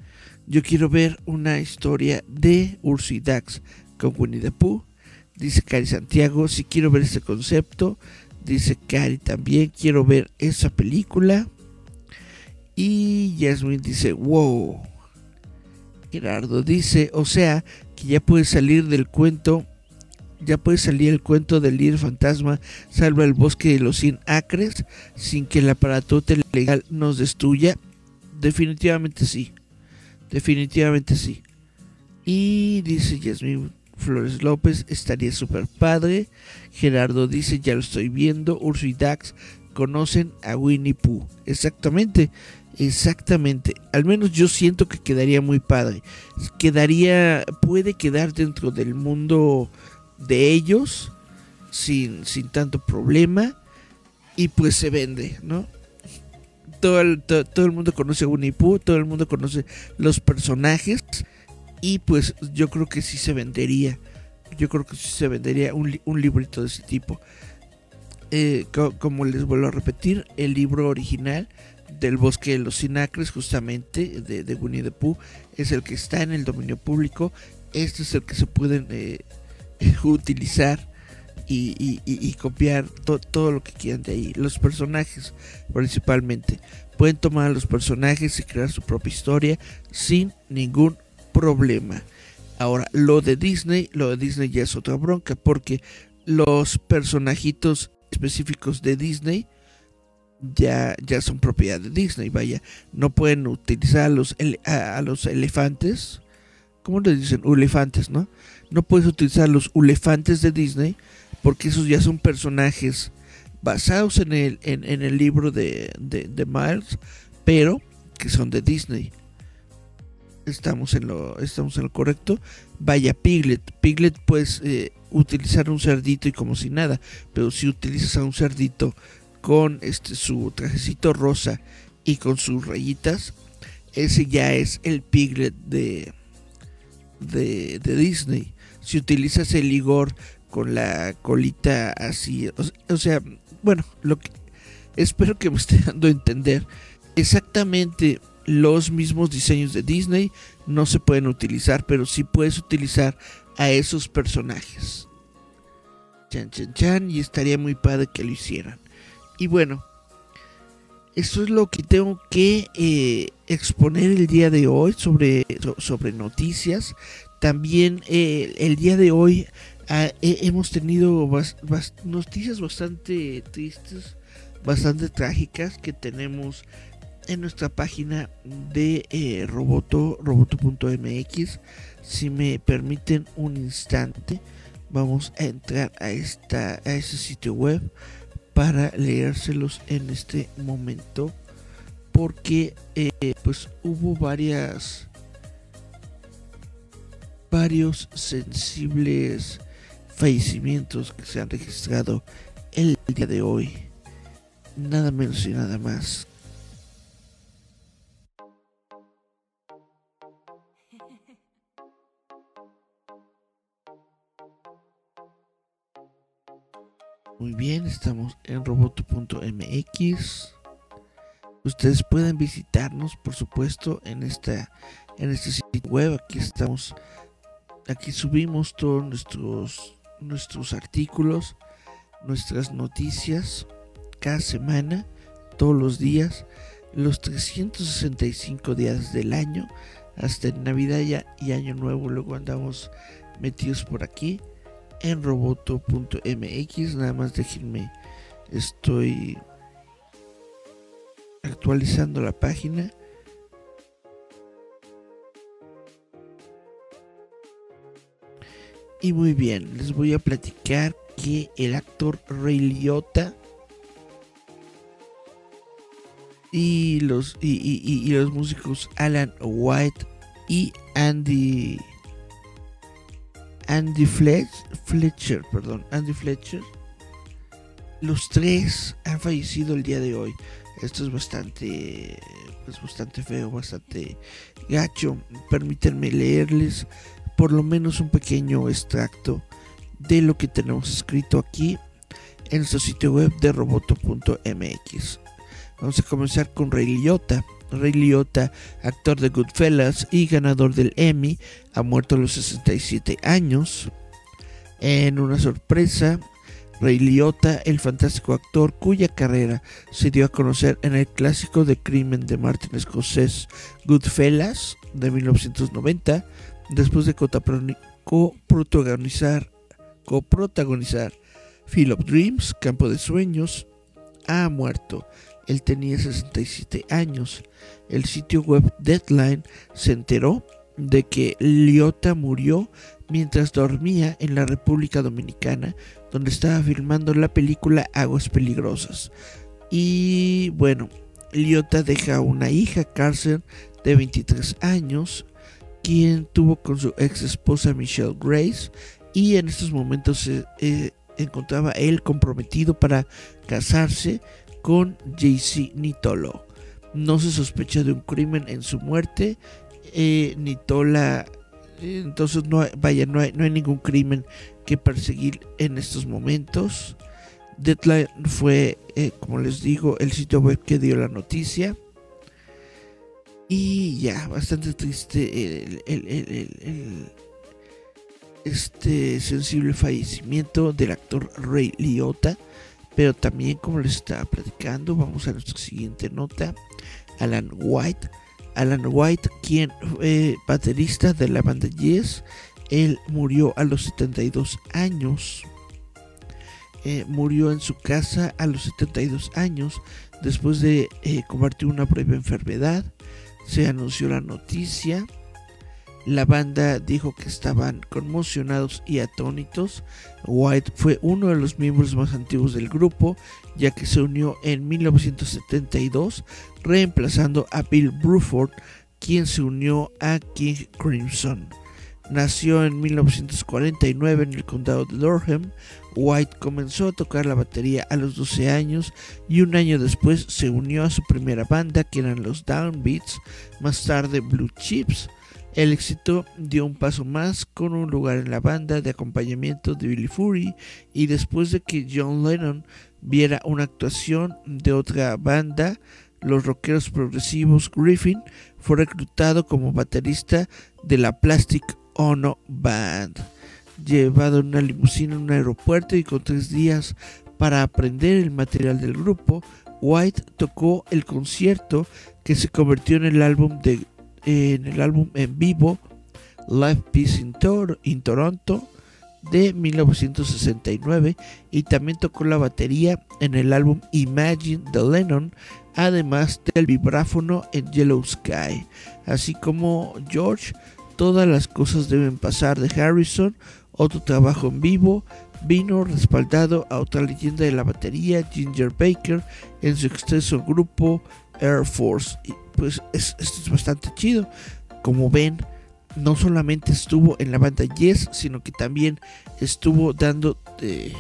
Yo 0.46 0.62
quiero 0.64 0.90
ver 0.90 1.18
una 1.26 1.60
historia 1.60 2.24
de 2.28 2.80
Urso 2.82 3.14
y 3.14 3.20
Dax 3.20 3.62
con 3.98 4.14
Winnie 4.18 4.40
the 4.40 4.52
Pooh. 4.52 4.89
Dice 5.40 5.62
Cari 5.62 5.86
Santiago, 5.86 6.50
si 6.50 6.66
quiero 6.66 6.92
ver 6.92 7.04
ese 7.04 7.22
concepto. 7.22 7.98
Dice 8.44 8.76
Cari 8.76 9.18
también, 9.18 9.72
quiero 9.76 10.04
ver 10.04 10.30
esa 10.38 10.70
película. 10.70 11.48
Y 12.76 13.36
Jasmine 13.40 13.78
dice, 13.78 14.14
wow, 14.14 14.82
Gerardo 16.12 16.62
dice, 16.62 17.10
o 17.14 17.26
sea, 17.26 17.64
que 17.96 18.08
ya 18.08 18.20
puede 18.20 18.46
salir 18.46 18.88
del 18.88 19.08
cuento, 19.08 19.66
ya 20.46 20.58
puede 20.58 20.78
salir 20.78 21.14
el 21.14 21.22
cuento 21.22 21.60
del 21.60 21.78
líder 21.78 21.98
fantasma 21.98 22.62
salva 22.90 23.26
el 23.26 23.34
bosque 23.34 23.74
de 23.74 23.80
los 23.80 23.98
100 23.98 24.20
acres 24.26 24.86
sin 25.16 25.46
que 25.46 25.60
el 25.60 25.70
aparato 25.70 26.24
legal 26.54 26.84
nos 26.90 27.18
destruya. 27.18 27.76
Definitivamente 28.40 29.26
sí, 29.26 29.52
definitivamente 30.32 31.16
sí. 31.18 31.44
Y 32.24 32.82
dice 32.84 33.20
Yasmin 33.20 33.72
Flores 34.00 34.42
López, 34.42 34.86
estaría 34.90 35.32
súper 35.32 35.68
padre. 35.68 36.28
Gerardo 36.72 37.28
dice, 37.28 37.60
ya 37.60 37.74
lo 37.74 37.82
estoy 37.82 38.10
viendo. 38.10 38.58
Urso 38.60 38.88
y 38.88 38.94
Dax 38.94 39.36
conocen 39.74 40.32
a 40.44 40.56
Winnie 40.56 40.96
Pooh. 40.96 41.28
Exactamente. 41.46 42.32
Exactamente, 42.78 43.74
al 43.92 44.06
menos 44.06 44.32
yo 44.32 44.48
siento 44.48 44.88
que 44.88 45.00
quedaría 45.00 45.42
muy 45.42 45.60
padre. 45.60 46.02
Quedaría, 46.58 47.44
puede 47.62 47.94
quedar 47.94 48.34
dentro 48.34 48.72
del 48.72 48.96
mundo 48.96 49.70
de 50.18 50.52
ellos 50.52 51.12
sin, 51.72 52.26
sin 52.26 52.48
tanto 52.48 52.80
problema 52.80 53.58
y 54.38 54.48
pues 54.48 54.78
se 54.78 54.90
vende, 54.90 55.38
¿no? 55.44 55.68
Todo 56.80 57.02
el, 57.02 57.22
todo, 57.22 57.66
el 57.66 57.74
mundo 57.74 57.94
conoce 57.94 58.24
a 58.24 58.30
Winnie 58.30 58.54
Pooh, 58.54 58.80
todo 58.80 58.96
el 58.96 59.04
mundo 59.04 59.28
conoce 59.28 59.66
los 59.98 60.22
personajes 60.22 61.04
y 61.82 62.00
pues 62.00 62.36
yo 62.54 62.70
creo 62.70 62.88
que 62.88 63.02
sí 63.02 63.18
se 63.18 63.34
vendería. 63.34 64.00
Yo 64.58 64.68
creo 64.68 64.86
que 64.86 64.96
sí 64.96 65.10
se 65.10 65.28
vendería 65.28 65.74
un, 65.74 66.00
un 66.06 66.22
librito 66.22 66.62
de 66.62 66.68
ese 66.68 66.84
tipo. 66.84 67.20
Eh, 68.32 68.66
como 69.00 69.26
les 69.26 69.44
vuelvo 69.46 69.68
a 69.68 69.72
repetir, 69.72 70.26
el 70.38 70.54
libro 70.54 70.88
original 70.88 71.50
del 72.00 72.18
bosque 72.18 72.52
de 72.52 72.60
los 72.60 72.76
sinacres, 72.76 73.32
justamente 73.32 74.22
de, 74.22 74.44
de, 74.44 74.56
Winnie 74.56 74.92
Pooh, 74.92 75.18
es 75.58 75.72
el 75.72 75.82
que 75.82 75.96
está 75.96 76.22
en 76.22 76.32
el 76.32 76.46
dominio 76.46 76.78
público. 76.78 77.34
Este 77.74 78.04
es 78.04 78.14
el 78.14 78.24
que 78.24 78.36
se 78.36 78.46
pueden 78.46 78.88
eh, 78.90 79.20
utilizar 80.04 80.90
y, 81.52 82.34
copiar 82.34 82.86
todo 83.32 83.52
lo 83.52 83.64
que 83.64 83.72
quieran 83.72 84.04
de 84.04 84.12
ahí. 84.12 84.34
Los 84.36 84.60
personajes, 84.60 85.34
principalmente. 85.74 86.60
Pueden 86.98 87.18
tomar 87.18 87.48
a 87.48 87.54
los 87.54 87.66
personajes 87.66 88.40
y 88.40 88.44
crear 88.44 88.70
su 88.70 88.82
propia 88.82 89.10
historia 89.10 89.60
sin 89.90 90.34
ningún 90.50 90.98
problema. 91.32 92.04
Ahora, 92.58 92.88
lo 92.92 93.22
de 93.22 93.36
Disney, 93.36 93.90
lo 93.94 94.10
de 94.10 94.18
Disney 94.18 94.50
ya 94.50 94.64
es 94.64 94.76
otra 94.76 94.96
bronca, 94.96 95.36
porque 95.36 95.82
los 96.26 96.78
personajitos 96.78 97.92
específicos 98.12 98.82
de 98.82 98.98
Disney 98.98 99.48
ya, 100.56 100.96
ya 101.06 101.22
son 101.22 101.40
propiedad 101.40 101.80
de 101.80 101.90
Disney, 101.90 102.30
vaya. 102.30 102.62
No 102.94 103.10
pueden 103.10 103.48
utilizar 103.48 104.04
a 104.04 104.10
los, 104.10 104.36
a, 104.66 105.02
los 105.02 105.26
elefantes. 105.26 106.22
¿Cómo 106.84 107.00
le 107.02 107.16
dicen? 107.16 107.42
Elefantes, 107.46 108.10
¿no? 108.10 108.28
No 108.72 108.84
puedes 108.84 109.08
utilizar 109.08 109.50
los 109.50 109.72
elefantes 109.76 110.42
de 110.42 110.52
Disney 110.52 110.96
porque 111.42 111.70
esos 111.70 111.88
ya 111.88 112.02
son 112.02 112.18
personajes 112.18 113.12
basados 113.62 114.18
en 114.18 114.34
el, 114.34 114.60
en, 114.64 114.84
el 114.84 115.18
libro 115.18 115.52
de, 115.52 115.92
de, 116.00 116.46
Miles, 116.46 116.98
pero 117.44 117.82
que 118.18 118.30
son 118.30 118.50
de 118.50 118.62
Disney. 118.62 119.12
Estamos 120.50 120.94
en 120.94 121.08
lo, 121.08 121.40
estamos 121.40 121.78
en 121.78 121.84
lo 121.84 121.92
correcto. 121.92 122.40
Vaya, 122.80 123.14
Piglet. 123.14 123.62
Piglet 123.82 124.18
puedes 124.26 124.62
eh, 124.64 124.92
utilizar 125.12 125.70
un 125.70 125.80
cerdito 125.80 126.28
y 126.28 126.32
como 126.32 126.56
si 126.56 126.70
nada, 126.70 127.00
pero 127.34 127.52
si 127.52 127.68
utilizas 127.68 128.18
a 128.18 128.24
un 128.24 128.34
cerdito 128.34 128.96
con 129.42 129.80
este 129.82 130.16
su 130.16 130.52
trajecito 130.52 131.14
rosa 131.14 131.62
y 132.04 132.18
con 132.18 132.38
sus 132.38 132.66
rayitas, 132.66 133.34
ese 133.94 134.26
ya 134.26 134.54
es 134.54 134.80
el 134.84 135.02
Piglet 135.02 135.54
de, 135.54 136.14
de, 137.20 137.80
Disney. 137.80 138.54
Si 138.82 138.98
utilizas 138.98 139.54
el 139.54 139.72
Igor 139.72 140.14
con 140.50 140.74
la 140.74 141.14
colita 141.22 141.92
así, 141.92 142.50
o, 142.88 142.98
sea, 142.98 143.22
bueno, 143.62 143.84
lo 144.02 144.18
que 144.18 144.32
espero 144.96 145.38
que 145.38 145.50
me 145.50 145.58
esté 145.58 145.78
dando 145.86 146.08
a 146.08 146.12
entender. 146.12 146.66
Exactamente 147.16 148.20
los 148.50 148.90
mismos 148.90 149.30
diseños 149.30 149.74
de 149.74 149.84
Disney 149.84 150.32
no 150.66 150.88
se 150.88 151.00
pueden 151.00 151.28
utilizar, 151.28 151.86
pero 151.86 152.08
sí 152.08 152.24
puedes 152.24 152.58
utilizar 152.58 153.16
a 153.58 153.70
esos 153.70 154.08
personajes. 154.08 155.08
Chan, 156.32 156.50
chan, 156.50 156.74
chan, 156.74 157.12
y 157.12 157.20
estaría 157.20 157.60
muy 157.60 157.76
padre 157.76 158.08
que 158.12 158.24
lo 158.24 158.32
hicieran. 158.32 158.80
Y 159.38 159.46
bueno, 159.46 159.86
eso 161.16 161.44
es 161.44 161.50
lo 161.52 161.68
que 161.68 161.84
tengo 161.84 162.20
que 162.32 162.68
eh, 162.74 163.28
exponer 163.46 164.06
el 164.12 164.26
día 164.26 164.50
de 164.50 164.66
hoy 164.66 164.94
sobre, 164.98 165.46
sobre 165.78 166.12
noticias. 166.12 166.96
También 167.40 168.02
eh, 168.08 168.56
el 168.58 168.78
día 168.78 168.98
de 168.98 169.12
hoy 169.12 169.46
ah, 169.90 170.10
hemos 170.22 170.72
tenido 170.72 171.30
noticias 172.04 172.60
bastante 172.60 173.44
tristes, 173.52 174.18
bastante 174.66 175.08
trágicas 175.10 175.78
que 175.78 175.94
tenemos 175.94 176.64
en 177.30 177.42
nuestra 177.42 177.70
página 177.70 178.28
de 178.44 179.06
eh, 179.12 179.46
roboto, 179.48 180.18
roboto.mx. 180.22 181.60
Si 182.02 182.30
me 182.32 182.58
permiten 182.58 183.28
un 183.36 183.56
instante, 183.56 184.42
vamos 184.90 185.32
a 185.38 185.44
entrar 185.44 185.92
a, 186.00 186.10
esta, 186.10 186.82
a 186.84 186.92
ese 186.92 187.18
sitio 187.18 187.54
web 187.54 187.82
para 188.56 188.92
leérselos 188.98 189.80
en 189.88 190.10
este 190.10 190.50
momento 190.58 191.32
porque 192.12 192.74
eh, 192.96 193.34
pues 193.44 193.70
hubo 193.84 194.16
varias 194.16 195.08
varios 197.52 198.10
sensibles 198.14 199.62
fallecimientos 200.16 201.14
que 201.14 201.26
se 201.26 201.40
han 201.40 201.50
registrado 201.50 202.24
el 202.74 202.98
día 203.08 203.28
de 203.28 203.42
hoy 203.42 203.72
nada 204.76 205.12
menos 205.12 205.46
y 205.46 205.50
nada 205.50 205.78
más 205.78 206.28
Muy 217.40 217.54
bien, 217.54 217.86
estamos 217.86 218.38
en 218.44 218.66
roboto.mx. 218.66 220.54
Ustedes 221.64 222.04
pueden 222.04 222.38
visitarnos, 222.38 223.16
por 223.16 223.34
supuesto, 223.34 224.02
en 224.04 224.24
esta 224.24 224.70
en 225.18 225.32
este 225.32 225.52
sitio 225.52 225.90
web. 225.90 226.20
Aquí 226.22 226.38
estamos, 226.38 226.94
aquí 227.88 228.12
subimos 228.12 228.76
todos 228.76 229.06
nuestros 229.06 229.98
nuestros 230.20 230.74
artículos, 230.74 231.56
nuestras 232.28 232.74
noticias 232.74 233.66
cada 234.20 234.42
semana, 234.42 235.08
todos 235.58 235.78
los 235.78 235.98
días, 235.98 236.46
los 236.94 237.22
365 237.22 238.76
días 238.76 239.14
del 239.14 239.32
año, 239.32 239.66
hasta 240.18 240.52
Navidad 240.52 241.24
y 241.40 241.52
Año 241.54 241.74
Nuevo. 241.74 242.10
Luego 242.10 242.36
andamos 242.36 242.92
metidos 243.40 243.86
por 243.86 244.04
aquí 244.04 244.42
en 245.02 245.24
roboto.mx. 245.24 246.96
Nada 246.96 247.14
más 247.14 247.34
déjenme, 247.34 247.92
estoy 248.52 249.38
actualizando 251.44 252.22
la 252.22 252.32
página. 252.32 252.92
Y 259.02 259.14
muy 259.14 259.34
bien, 259.34 259.78
les 259.78 259.94
voy 259.94 260.14
a 260.14 260.20
platicar 260.20 260.94
que 261.16 261.50
el 261.56 261.76
actor 261.76 262.20
Ray 262.28 262.60
Liotta 262.60 263.34
y 266.52 267.00
los, 267.02 267.38
y, 267.40 267.52
y, 267.58 268.08
y 268.08 268.12
los 268.12 268.32
músicos 268.32 268.90
Alan 268.98 269.34
White 269.40 270.06
y 270.50 270.74
Andy 270.96 271.80
Andy 273.70 274.08
Fletcher, 274.08 275.44
perdón, 275.52 275.86
Andy 275.92 276.12
Fletcher. 276.12 276.62
Los 278.02 278.28
tres 278.30 278.96
han 279.06 279.20
fallecido 279.20 279.76
el 279.76 279.84
día 279.84 280.00
de 280.00 280.16
hoy. 280.16 280.34
Esto 280.82 281.04
es 281.04 281.12
bastante, 281.12 282.18
pues 282.66 282.82
bastante 282.82 283.22
feo, 283.22 283.52
bastante 283.52 284.18
gacho. 284.70 285.18
Permítanme 285.52 286.10
leerles 286.10 286.88
por 287.38 287.52
lo 287.52 287.62
menos 287.62 288.00
un 288.00 288.10
pequeño 288.10 288.68
extracto 288.70 289.44
de 290.00 290.24
lo 290.24 290.36
que 290.36 290.48
tenemos 290.48 290.90
escrito 290.90 291.38
aquí 291.38 291.78
en 292.50 292.60
nuestro 292.60 292.80
sitio 292.80 293.14
web 293.14 293.32
de 293.40 293.52
roboto.mx. 293.52 295.20
Vamos 295.80 296.00
a 296.00 296.04
comenzar 296.04 296.52
con 296.56 296.72
Ray 296.72 296.98
Liotta. 296.98 297.46
Ray 297.72 297.94
Liotta, 297.94 298.52
actor 298.84 299.20
de 299.20 299.30
Goodfellas 299.30 300.08
y 300.12 300.28
ganador 300.28 300.74
del 300.74 300.94
Emmy, 300.96 301.38
ha 301.74 301.84
muerto 301.84 302.16
a 302.16 302.20
los 302.20 302.34
67 302.34 303.18
años. 303.24 303.92
En 304.80 305.20
una 305.20 305.38
sorpresa, 305.38 306.20
Ray 306.82 307.00
Liotta, 307.00 307.58
el 307.66 307.80
fantástico 307.80 308.34
actor 308.34 308.74
cuya 308.74 309.10
carrera 309.10 309.62
se 309.92 310.12
dio 310.12 310.26
a 310.26 310.30
conocer 310.30 310.80
en 310.82 310.96
el 310.96 311.08
clásico 311.08 311.66
de 311.66 311.78
crimen 311.78 312.26
de 312.26 312.38
Martin 312.38 312.80
Scorsese, 312.80 313.48
Goodfellas, 313.86 314.78
de 314.94 315.12
1990, 315.12 316.26
después 316.70 317.06
de 317.06 317.14
coprotagonizar, 317.14 319.52
coprotagonizar 320.06 321.14
Field 321.66 321.92
of 321.94 322.06
Dreams, 322.06 322.56
Campo 322.60 322.90
de 322.90 322.98
Sueños, 322.98 323.68
ha 324.28 324.50
muerto. 324.50 325.08
Él 325.50 325.64
tenía 325.64 325.98
67 325.98 326.86
años. 326.92 327.44
El 327.90 328.06
sitio 328.06 328.44
web 328.44 328.72
Deadline 328.78 329.44
se 329.74 329.94
enteró 329.94 330.46
de 330.78 331.04
que 331.04 331.36
Liotta 331.40 332.14
murió 332.14 332.72
mientras 333.10 333.52
dormía 333.52 334.16
en 334.20 334.36
la 334.36 334.46
República 334.46 335.02
Dominicana, 335.02 335.76
donde 336.12 336.30
estaba 336.30 336.62
filmando 336.62 337.16
la 337.16 337.34
película 337.34 337.90
Aguas 337.94 338.30
Peligrosas. 338.30 339.12
Y 339.72 340.52
bueno, 340.52 340.88
Liotta 341.34 341.82
deja 341.82 342.22
una 342.22 342.52
hija, 342.52 342.84
Carson, 342.84 343.44
de 343.84 343.96
23 343.96 344.56
años, 344.62 345.26
quien 345.82 346.28
tuvo 346.32 346.58
con 346.62 346.78
su 346.78 346.94
ex 347.00 347.24
esposa 347.24 347.74
Michelle 347.74 348.16
Grace, 348.20 348.70
y 349.16 349.38
en 349.38 349.48
estos 349.48 349.72
momentos 349.72 350.20
se 350.20 350.46
eh, 350.60 350.92
encontraba 351.18 351.72
él 351.72 352.04
comprometido 352.04 352.80
para 352.80 353.08
casarse 353.48 354.22
con 354.62 354.98
JC 355.18 355.74
Nitolo. 355.76 356.46
No 356.94 357.20
se 357.20 357.32
sospecha 357.32 357.84
de 357.84 357.94
un 357.94 358.02
crimen 358.02 358.46
en 358.48 358.62
su 358.62 358.80
muerte. 358.80 359.38
Eh, 359.94 360.36
Nitola, 360.38 361.26
eh, 361.82 362.02
entonces 362.04 362.46
no 362.46 362.62
hay, 362.62 362.72
vaya, 362.78 363.06
no 363.06 363.20
hay, 363.20 363.32
no 363.32 363.44
hay 363.44 363.50
ningún 363.50 363.78
crimen 363.78 364.26
que 364.66 364.78
perseguir 364.78 365.40
en 365.58 365.78
estos 365.78 366.06
momentos. 366.06 366.96
Deadline 367.58 368.08
fue, 368.26 368.78
eh, 368.96 369.12
como 369.20 369.40
les 369.40 369.62
digo, 369.62 369.98
el 370.00 370.12
sitio 370.12 370.40
web 370.40 370.60
que 370.64 370.80
dio 370.80 370.96
la 370.96 371.08
noticia. 371.08 371.76
Y 373.48 374.00
ya, 374.00 374.28
bastante 374.28 374.74
triste 374.74 375.64
el, 375.64 375.82
el, 375.88 377.10
este 378.44 379.20
sensible 379.20 379.74
fallecimiento 379.74 380.72
del 380.72 380.92
actor 380.92 381.30
Ray 381.36 381.74
Liotta 381.78 382.38
pero 383.00 383.14
también, 383.14 383.56
como 383.56 383.80
les 383.80 383.96
estaba 383.96 384.26
platicando, 384.26 384.94
vamos 384.94 385.26
a 385.26 385.32
nuestra 385.32 385.58
siguiente 385.58 386.10
nota. 386.10 386.54
Alan 387.20 387.50
White. 387.54 388.10
Alan 388.56 388.82
White, 388.86 389.30
quien 389.42 389.72
fue 389.96 390.36
baterista 390.46 391.14
de 391.14 391.30
la 391.30 391.42
banda 391.42 391.70
Yes, 391.70 392.26
él 392.70 393.00
murió 393.08 393.54
a 393.56 393.64
los 393.64 393.84
72 393.86 394.60
años. 394.74 395.44
Eh, 396.84 397.06
murió 397.08 397.54
en 397.54 397.62
su 397.62 397.74
casa 397.74 398.36
a 398.38 398.46
los 398.48 398.64
72 398.64 399.32
años 399.36 399.82
después 400.22 400.60
de 400.60 400.90
eh, 401.04 401.24
combatir 401.30 401.70
una 401.70 401.86
breve 401.86 402.18
enfermedad. 402.18 402.84
Se 403.48 403.66
anunció 403.66 404.10
la 404.10 404.20
noticia 404.20 405.08
la 406.06 406.26
banda 406.26 406.80
dijo 406.80 407.14
que 407.14 407.28
estaban 407.28 407.82
conmocionados 407.90 408.84
y 408.86 409.00
atónitos. 409.00 409.84
White 410.26 410.72
fue 410.76 411.00
uno 411.02 411.28
de 411.28 411.36
los 411.36 411.60
miembros 411.60 411.96
más 411.96 412.14
antiguos 412.14 412.54
del 412.54 412.70
grupo, 412.70 413.16
ya 413.56 413.72
que 413.72 413.86
se 413.86 414.02
unió 414.02 414.36
en 414.44 414.68
1972, 414.68 416.24
reemplazando 416.64 417.48
a 417.52 417.62
Bill 417.64 417.92
Bruford, 417.92 418.52
quien 419.00 419.26
se 419.28 419.42
unió 419.42 419.92
a 420.00 420.20
King 420.20 420.66
Crimson. 420.78 421.50
Nació 422.10 422.66
en 422.66 422.82
1949 422.82 424.24
en 424.24 424.34
el 424.34 424.44
condado 424.44 424.86
de 424.86 424.98
Durham. 424.98 425.52
White 425.96 426.38
comenzó 426.40 426.88
a 426.88 426.92
tocar 426.92 427.26
la 427.28 427.36
batería 427.36 427.86
a 427.90 427.98
los 427.98 428.16
12 428.16 428.50
años 428.50 428.94
y 429.28 429.42
un 429.42 429.56
año 429.56 429.78
después 429.78 430.26
se 430.28 430.50
unió 430.50 430.84
a 430.84 430.90
su 430.90 431.04
primera 431.08 431.44
banda, 431.44 431.84
que 431.84 432.00
eran 432.00 432.24
los 432.24 432.46
Downbeats, 432.46 433.20
más 433.60 433.84
tarde 433.84 434.22
Blue 434.22 434.50
Chips. 434.60 435.08
El 435.56 435.74
éxito 435.74 436.26
dio 436.38 436.66
un 436.66 436.76
paso 436.76 437.04
más 437.06 437.46
con 437.46 437.74
un 437.74 437.90
lugar 437.90 438.18
en 438.18 438.30
la 438.30 438.40
banda 438.40 438.82
de 438.82 438.92
acompañamiento 438.92 439.74
de 439.74 439.88
Billy 439.88 440.08
Fury 440.08 440.54
y 440.94 441.08
después 441.08 441.52
de 441.52 441.60
que 441.60 441.88
John 441.92 442.24
Lennon 442.24 442.66
viera 443.02 443.42
una 443.46 443.64
actuación 443.64 444.38
de 444.46 444.74
otra 444.74 445.18
banda, 445.18 445.80
los 446.22 446.46
rockeros 446.46 446.90
progresivos 446.90 447.72
Griffin 447.76 448.22
fue 448.60 448.78
reclutado 448.78 449.46
como 449.46 449.72
baterista 449.72 450.48
de 450.84 450.98
la 450.98 451.20
Plastic 451.20 451.64
Ono 451.96 452.38
Band. 452.48 453.20
Llevado 453.84 454.40
en 454.40 454.48
una 454.48 454.62
limusina 454.62 455.16
en 455.16 455.22
un 455.22 455.32
aeropuerto 455.32 455.96
y 455.96 456.04
con 456.04 456.24
tres 456.24 456.50
días 456.50 456.96
para 457.38 457.64
aprender 457.64 458.18
el 458.18 458.32
material 458.32 458.80
del 458.80 458.94
grupo, 458.94 459.42
White 459.82 460.24
tocó 460.36 460.86
el 460.92 461.06
concierto 461.06 461.88
que 462.24 462.36
se 462.36 462.50
convirtió 462.50 462.98
en 462.98 463.06
el 463.06 463.22
álbum 463.22 463.62
de 463.62 463.80
en 464.26 464.66
el 464.66 464.82
álbum 464.82 465.10
en 465.14 465.38
vivo 465.38 465.78
Live 466.48 466.84
Peace 466.92 467.22
in, 467.22 468.02
Toronto 468.02 468.68
de 469.32 469.54
1969 469.54 471.16
y 471.52 471.64
también 471.64 471.98
tocó 472.00 472.24
la 472.24 472.38
batería 472.38 473.06
en 473.20 473.36
el 473.36 473.54
álbum 473.54 473.82
Imagine 473.92 474.64
de 474.72 474.84
Lennon, 474.84 475.34
además 475.76 476.42
del 476.54 476.66
vibráfono 476.66 477.44
en 477.54 477.72
Yellow 477.72 478.04
Sky. 478.04 478.66
Así 479.06 479.34
como 479.34 479.94
George, 480.10 480.54
todas 480.96 481.28
las 481.28 481.48
cosas 481.48 481.90
deben 481.90 482.18
pasar 482.18 482.60
de 482.60 482.82
Harrison, 482.82 483.36
otro 483.72 484.02
trabajo 484.02 484.48
en 484.48 484.62
vivo, 484.62 485.06
vino 485.46 485.84
respaldado 485.84 486.66
a 486.70 486.80
otra 486.80 487.02
leyenda 487.02 487.46
de 487.46 487.52
la 487.52 487.64
batería, 487.64 488.28
Ginger 488.32 488.72
Baker, 488.72 489.24
en 489.62 489.76
su 489.76 489.88
extenso 489.88 490.44
grupo 490.44 491.02
Air 491.40 491.66
Force 491.66 492.18
pues 492.60 492.82
esto 492.92 493.24
es 493.24 493.50
bastante 493.50 493.90
chido. 493.96 494.30
Como 494.84 495.10
ven, 495.10 495.38
no 495.96 496.16
solamente 496.16 496.74
estuvo 496.74 497.16
en 497.20 497.32
la 497.32 497.38
banda 497.38 497.64
Yes, 497.64 498.10
sino 498.12 498.44
que 498.44 498.52
también 498.52 499.00
estuvo 499.40 499.94
dando 499.94 500.38
de, 500.60 500.94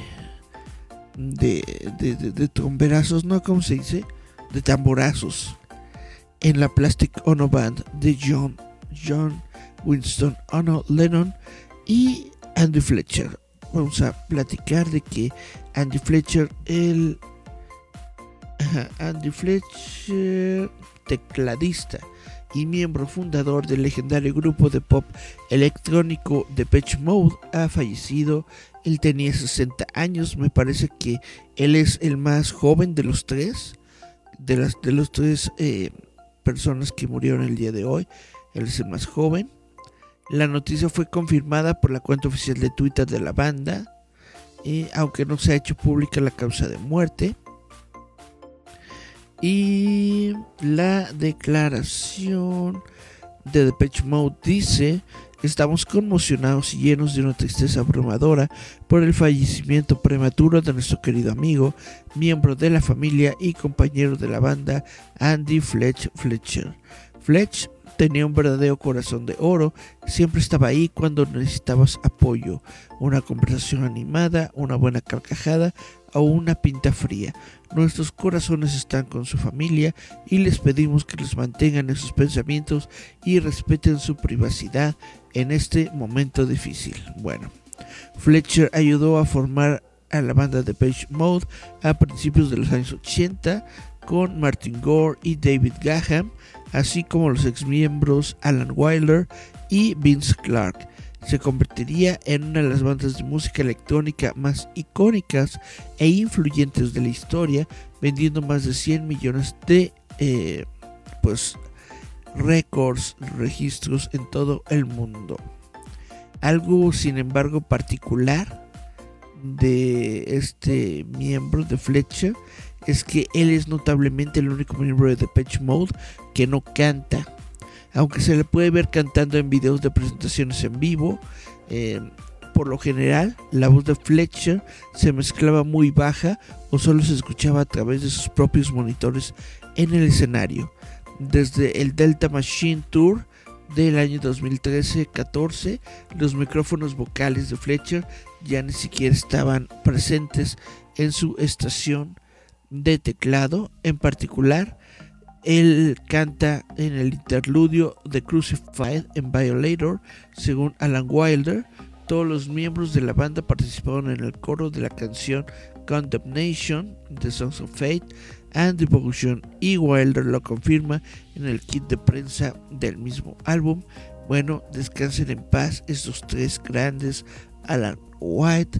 de, 1.17 2.15
de, 2.15 2.47
tromberazos, 2.47 3.25
¿no? 3.25 3.43
¿Cómo 3.43 3.61
se 3.61 3.75
dice? 3.75 4.05
De 4.51 4.61
tamborazos 4.61 5.57
en 6.39 6.59
la 6.59 6.69
Plastic 6.69 7.11
Ono 7.25 7.49
Band 7.49 7.83
de 7.99 8.17
John, 8.19 8.55
John 9.05 9.41
Winston 9.83 10.37
Ono 10.51 10.85
Lennon 10.87 11.33
y 11.85 12.31
Andy 12.55 12.79
Fletcher. 12.79 13.37
Vamos 13.73 14.01
a 14.01 14.13
platicar 14.27 14.89
de 14.89 15.01
que 15.01 15.29
Andy 15.75 15.99
Fletcher, 15.99 16.49
el 16.65 17.19
Andy 18.99 19.29
Fletcher 19.29 20.71
tecladista 21.09 21.97
y 22.53 22.65
miembro 22.65 23.07
fundador 23.07 23.65
del 23.65 23.81
legendario 23.81 24.33
grupo 24.33 24.69
de 24.69 24.79
pop 24.79 25.03
electrónico 25.49 26.47
Depeche 26.55 26.97
Mode, 26.97 27.35
ha 27.51 27.67
fallecido. 27.67 28.45
Él 28.85 28.99
tenía 28.99 29.33
60 29.33 29.87
años, 29.93 30.37
me 30.37 30.49
parece 30.49 30.87
que 30.99 31.17
él 31.55 31.75
es 31.75 31.97
el 32.01 32.17
más 32.17 32.51
joven 32.51 32.95
de 32.95 33.03
los 33.03 33.25
tres, 33.25 33.75
de 34.37 34.55
las 34.55 34.75
de 34.81 34.91
los 34.91 35.11
tres 35.11 35.51
eh, 35.57 35.89
personas 36.43 36.91
que 36.91 37.07
murieron 37.07 37.43
el 37.43 37.55
día 37.55 37.71
de 37.71 37.85
hoy. 37.85 38.07
Él 38.53 38.65
es 38.65 38.79
el 38.79 38.87
más 38.87 39.05
joven. 39.05 39.51
La 40.29 40.47
noticia 40.47 40.89
fue 40.89 41.09
confirmada 41.09 41.81
por 41.81 41.89
la 41.91 41.99
cuenta 41.99 42.27
oficial 42.27 42.59
de 42.59 42.69
Twitter 42.69 43.07
de 43.07 43.19
la 43.19 43.31
banda, 43.31 43.95
eh, 44.63 44.89
aunque 44.93 45.25
no 45.25 45.39
se 45.39 45.53
ha 45.53 45.55
hecho 45.55 45.75
pública 45.75 46.21
la 46.21 46.31
causa 46.31 46.67
de 46.67 46.77
muerte. 46.77 47.35
Y 49.41 50.33
la 50.61 51.11
declaración 51.13 52.81
de 53.45 53.65
Depeche 53.65 54.03
Mode 54.03 54.35
dice, 54.43 55.01
Estamos 55.41 55.85
conmocionados 55.85 56.73
y 56.73 56.79
llenos 56.79 57.15
de 57.15 57.21
una 57.21 57.33
tristeza 57.33 57.79
abrumadora 57.79 58.49
por 58.89 59.03
el 59.03 59.13
fallecimiento 59.13 60.01
prematuro 60.01 60.61
de 60.61 60.73
nuestro 60.73 61.01
querido 61.01 61.31
amigo, 61.31 61.73
miembro 62.13 62.55
de 62.55 62.69
la 62.69 62.81
familia 62.81 63.33
y 63.39 63.53
compañero 63.53 64.17
de 64.17 64.27
la 64.27 64.41
banda, 64.41 64.83
Andy 65.17 65.61
Fletch 65.61 66.09
Fletcher. 66.13 66.75
Fletch 67.21 67.69
tenía 67.97 68.25
un 68.25 68.33
verdadero 68.33 68.75
corazón 68.75 69.25
de 69.25 69.37
oro, 69.39 69.73
siempre 70.07 70.41
estaba 70.41 70.67
ahí 70.67 70.89
cuando 70.89 71.25
necesitabas 71.25 71.99
apoyo, 72.03 72.61
una 72.99 73.21
conversación 73.21 73.85
animada, 73.85 74.51
una 74.55 74.75
buena 74.75 74.99
carcajada 74.99 75.73
o 76.13 76.19
una 76.19 76.55
pinta 76.55 76.91
fría. 76.91 77.33
Nuestros 77.75 78.11
corazones 78.11 78.75
están 78.75 79.05
con 79.05 79.25
su 79.25 79.37
familia 79.37 79.93
y 80.25 80.39
les 80.39 80.59
pedimos 80.59 81.05
que 81.05 81.17
los 81.17 81.37
mantengan 81.37 81.89
en 81.89 81.95
sus 81.95 82.11
pensamientos 82.13 82.89
y 83.23 83.39
respeten 83.39 83.99
su 83.99 84.15
privacidad 84.15 84.95
en 85.33 85.51
este 85.51 85.91
momento 85.91 86.45
difícil. 86.45 86.95
Bueno, 87.17 87.51
Fletcher 88.17 88.71
ayudó 88.73 89.19
a 89.19 89.25
formar 89.25 89.83
a 90.11 90.21
la 90.21 90.33
banda 90.33 90.63
de 90.63 90.73
Page 90.73 91.07
Mode 91.09 91.45
a 91.83 91.93
principios 91.93 92.49
de 92.49 92.57
los 92.57 92.71
años 92.71 92.93
80 92.93 93.65
con 94.05 94.39
Martin 94.39 94.81
Gore 94.81 95.19
y 95.21 95.35
David 95.35 95.73
Gaham, 95.83 96.31
así 96.71 97.03
como 97.03 97.29
los 97.29 97.45
exmiembros 97.45 98.35
Alan 98.41 98.73
Wilder 98.75 99.27
y 99.69 99.93
Vince 99.93 100.33
Clark. 100.33 100.88
Se 101.25 101.39
convertiría 101.39 102.19
en 102.25 102.43
una 102.45 102.61
de 102.61 102.69
las 102.69 102.81
bandas 102.81 103.17
de 103.17 103.23
música 103.23 103.61
electrónica 103.61 104.33
más 104.35 104.69
icónicas 104.75 105.59
e 105.97 106.07
influyentes 106.07 106.93
de 106.93 107.01
la 107.01 107.09
historia, 107.09 107.67
vendiendo 108.01 108.41
más 108.41 108.65
de 108.65 108.73
100 108.73 109.07
millones 109.07 109.55
de 109.67 109.93
eh, 110.17 110.65
pues 111.21 111.55
récords, 112.35 113.15
registros 113.37 114.09
en 114.13 114.29
todo 114.29 114.63
el 114.69 114.85
mundo. 114.85 115.37
Algo, 116.41 116.91
sin 116.93 117.17
embargo, 117.17 117.61
particular 117.61 118.67
de 119.43 120.37
este 120.37 121.05
miembro 121.17 121.63
de 121.63 121.77
Fletcher 121.77 122.33
es 122.87 123.03
que 123.03 123.27
él 123.33 123.49
es 123.49 123.67
notablemente 123.67 124.39
el 124.39 124.49
único 124.49 124.77
miembro 124.77 125.09
de 125.09 125.15
Depeche 125.15 125.59
Mode 125.59 125.91
que 126.33 126.47
no 126.47 126.61
canta. 126.61 127.25
Aunque 127.93 128.21
se 128.21 128.35
le 128.35 128.43
puede 128.43 128.69
ver 128.69 128.89
cantando 128.89 129.37
en 129.37 129.49
videos 129.49 129.81
de 129.81 129.91
presentaciones 129.91 130.63
en 130.63 130.79
vivo, 130.79 131.19
eh, 131.69 131.99
por 132.53 132.67
lo 132.67 132.77
general 132.77 133.35
la 133.51 133.67
voz 133.67 133.85
de 133.85 133.95
Fletcher 133.95 134.63
se 134.93 135.13
mezclaba 135.13 135.63
muy 135.63 135.91
baja 135.91 136.39
o 136.71 136.79
solo 136.79 137.03
se 137.03 137.13
escuchaba 137.13 137.61
a 137.61 137.65
través 137.65 138.01
de 138.01 138.09
sus 138.09 138.29
propios 138.29 138.71
monitores 138.71 139.33
en 139.75 139.93
el 139.93 140.03
escenario 140.03 140.71
desde 141.19 141.81
el 141.81 141.95
Delta 141.95 142.29
Machine 142.29 142.83
Tour 142.89 143.27
del 143.75 143.99
año 143.99 144.19
2013-14, 144.19 145.79
los 146.17 146.33
micrófonos 146.33 146.95
vocales 146.95 147.49
de 147.49 147.57
Fletcher 147.57 148.07
ya 148.43 148.63
ni 148.63 148.73
siquiera 148.73 149.13
estaban 149.13 149.67
presentes 149.83 150.57
en 150.95 151.11
su 151.11 151.35
estación 151.37 152.17
de 152.71 152.97
teclado. 152.97 153.69
En 153.83 153.97
particular, 153.97 154.78
él 155.43 155.97
canta 156.07 156.65
en 156.77 156.93
el 156.93 157.13
interludio 157.13 157.95
de 158.05 158.21
Crucified 158.21 159.05
en 159.15 159.31
Violator, 159.31 160.01
según 160.33 160.75
Alan 160.79 161.07
Wilder. 161.09 161.65
Todos 162.07 162.25
los 162.25 162.49
miembros 162.49 162.93
de 162.93 163.01
la 163.01 163.13
banda 163.13 163.41
participaron 163.41 164.09
en 164.09 164.23
el 164.23 164.37
coro 164.39 164.69
de 164.69 164.81
la 164.81 164.89
canción 164.89 165.45
Condemnation 165.87 166.95
de 167.09 167.31
Songs 167.31 167.61
of 167.61 167.71
Fate 167.71 168.03
and 168.53 168.79
Devotion 168.79 169.41
y 169.59 169.77
Wilder 169.77 170.25
lo 170.25 170.41
confirma 170.41 171.01
en 171.35 171.45
el 171.45 171.61
kit 171.61 171.83
de 171.87 171.97
prensa 171.97 172.53
del 172.71 172.97
mismo 172.97 173.37
álbum. 173.45 173.81
Bueno, 174.27 174.63
descansen 174.73 175.31
en 175.31 175.43
paz 175.49 175.83
estos 175.87 176.21
tres 176.27 176.61
grandes, 176.63 177.25
Alan 177.65 177.97
White, 178.19 178.79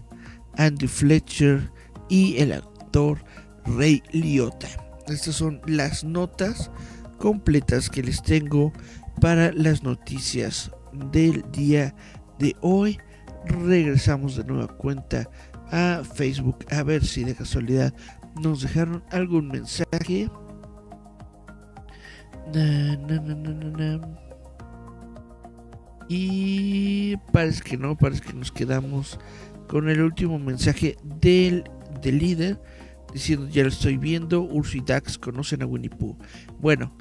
Andy 0.58 0.88
Fletcher 0.88 1.72
y 2.10 2.38
el 2.38 2.52
actor 2.52 3.24
Ray 3.66 4.04
Liotta. 4.12 4.89
Estas 5.10 5.36
son 5.36 5.62
las 5.66 6.04
notas 6.04 6.72
completas 7.18 7.90
que 7.90 8.04
les 8.04 8.22
tengo 8.22 8.72
para 9.22 9.52
las 9.52 9.84
noticias 9.84 10.72
del 11.12 11.44
día 11.52 11.96
de 12.38 12.56
hoy. 12.62 13.00
Regresamos 13.46 14.36
de 14.36 14.44
nueva 14.44 14.68
cuenta 14.68 15.30
a 15.72 16.02
Facebook 16.04 16.66
a 16.72 16.84
ver 16.84 17.04
si 17.04 17.24
de 17.24 17.36
casualidad 17.36 17.94
nos 18.42 18.62
dejaron 18.62 19.04
algún 19.12 19.48
mensaje. 19.48 20.30
y 26.08 27.16
parece 27.32 27.62
que 27.62 27.78
no, 27.78 27.96
parece 27.98 28.22
que 28.22 28.34
nos 28.34 28.52
quedamos 28.52 29.20
con 29.68 29.90
el 29.90 30.02
último 30.02 30.40
mensaje 30.40 30.98
del, 31.22 31.64
del 32.02 32.18
líder 32.18 32.60
diciendo 33.14 33.48
ya 33.50 33.64
lo 33.64 33.70
estoy 33.70 33.98
viendo, 33.98 34.42
Urso 34.42 34.78
y 34.78 34.82
Dax 34.82 35.18
conocen 35.18 35.62
a 35.62 35.66
Winnie 35.66 35.90
Pooh. 35.90 36.18
Bueno, 36.60 36.96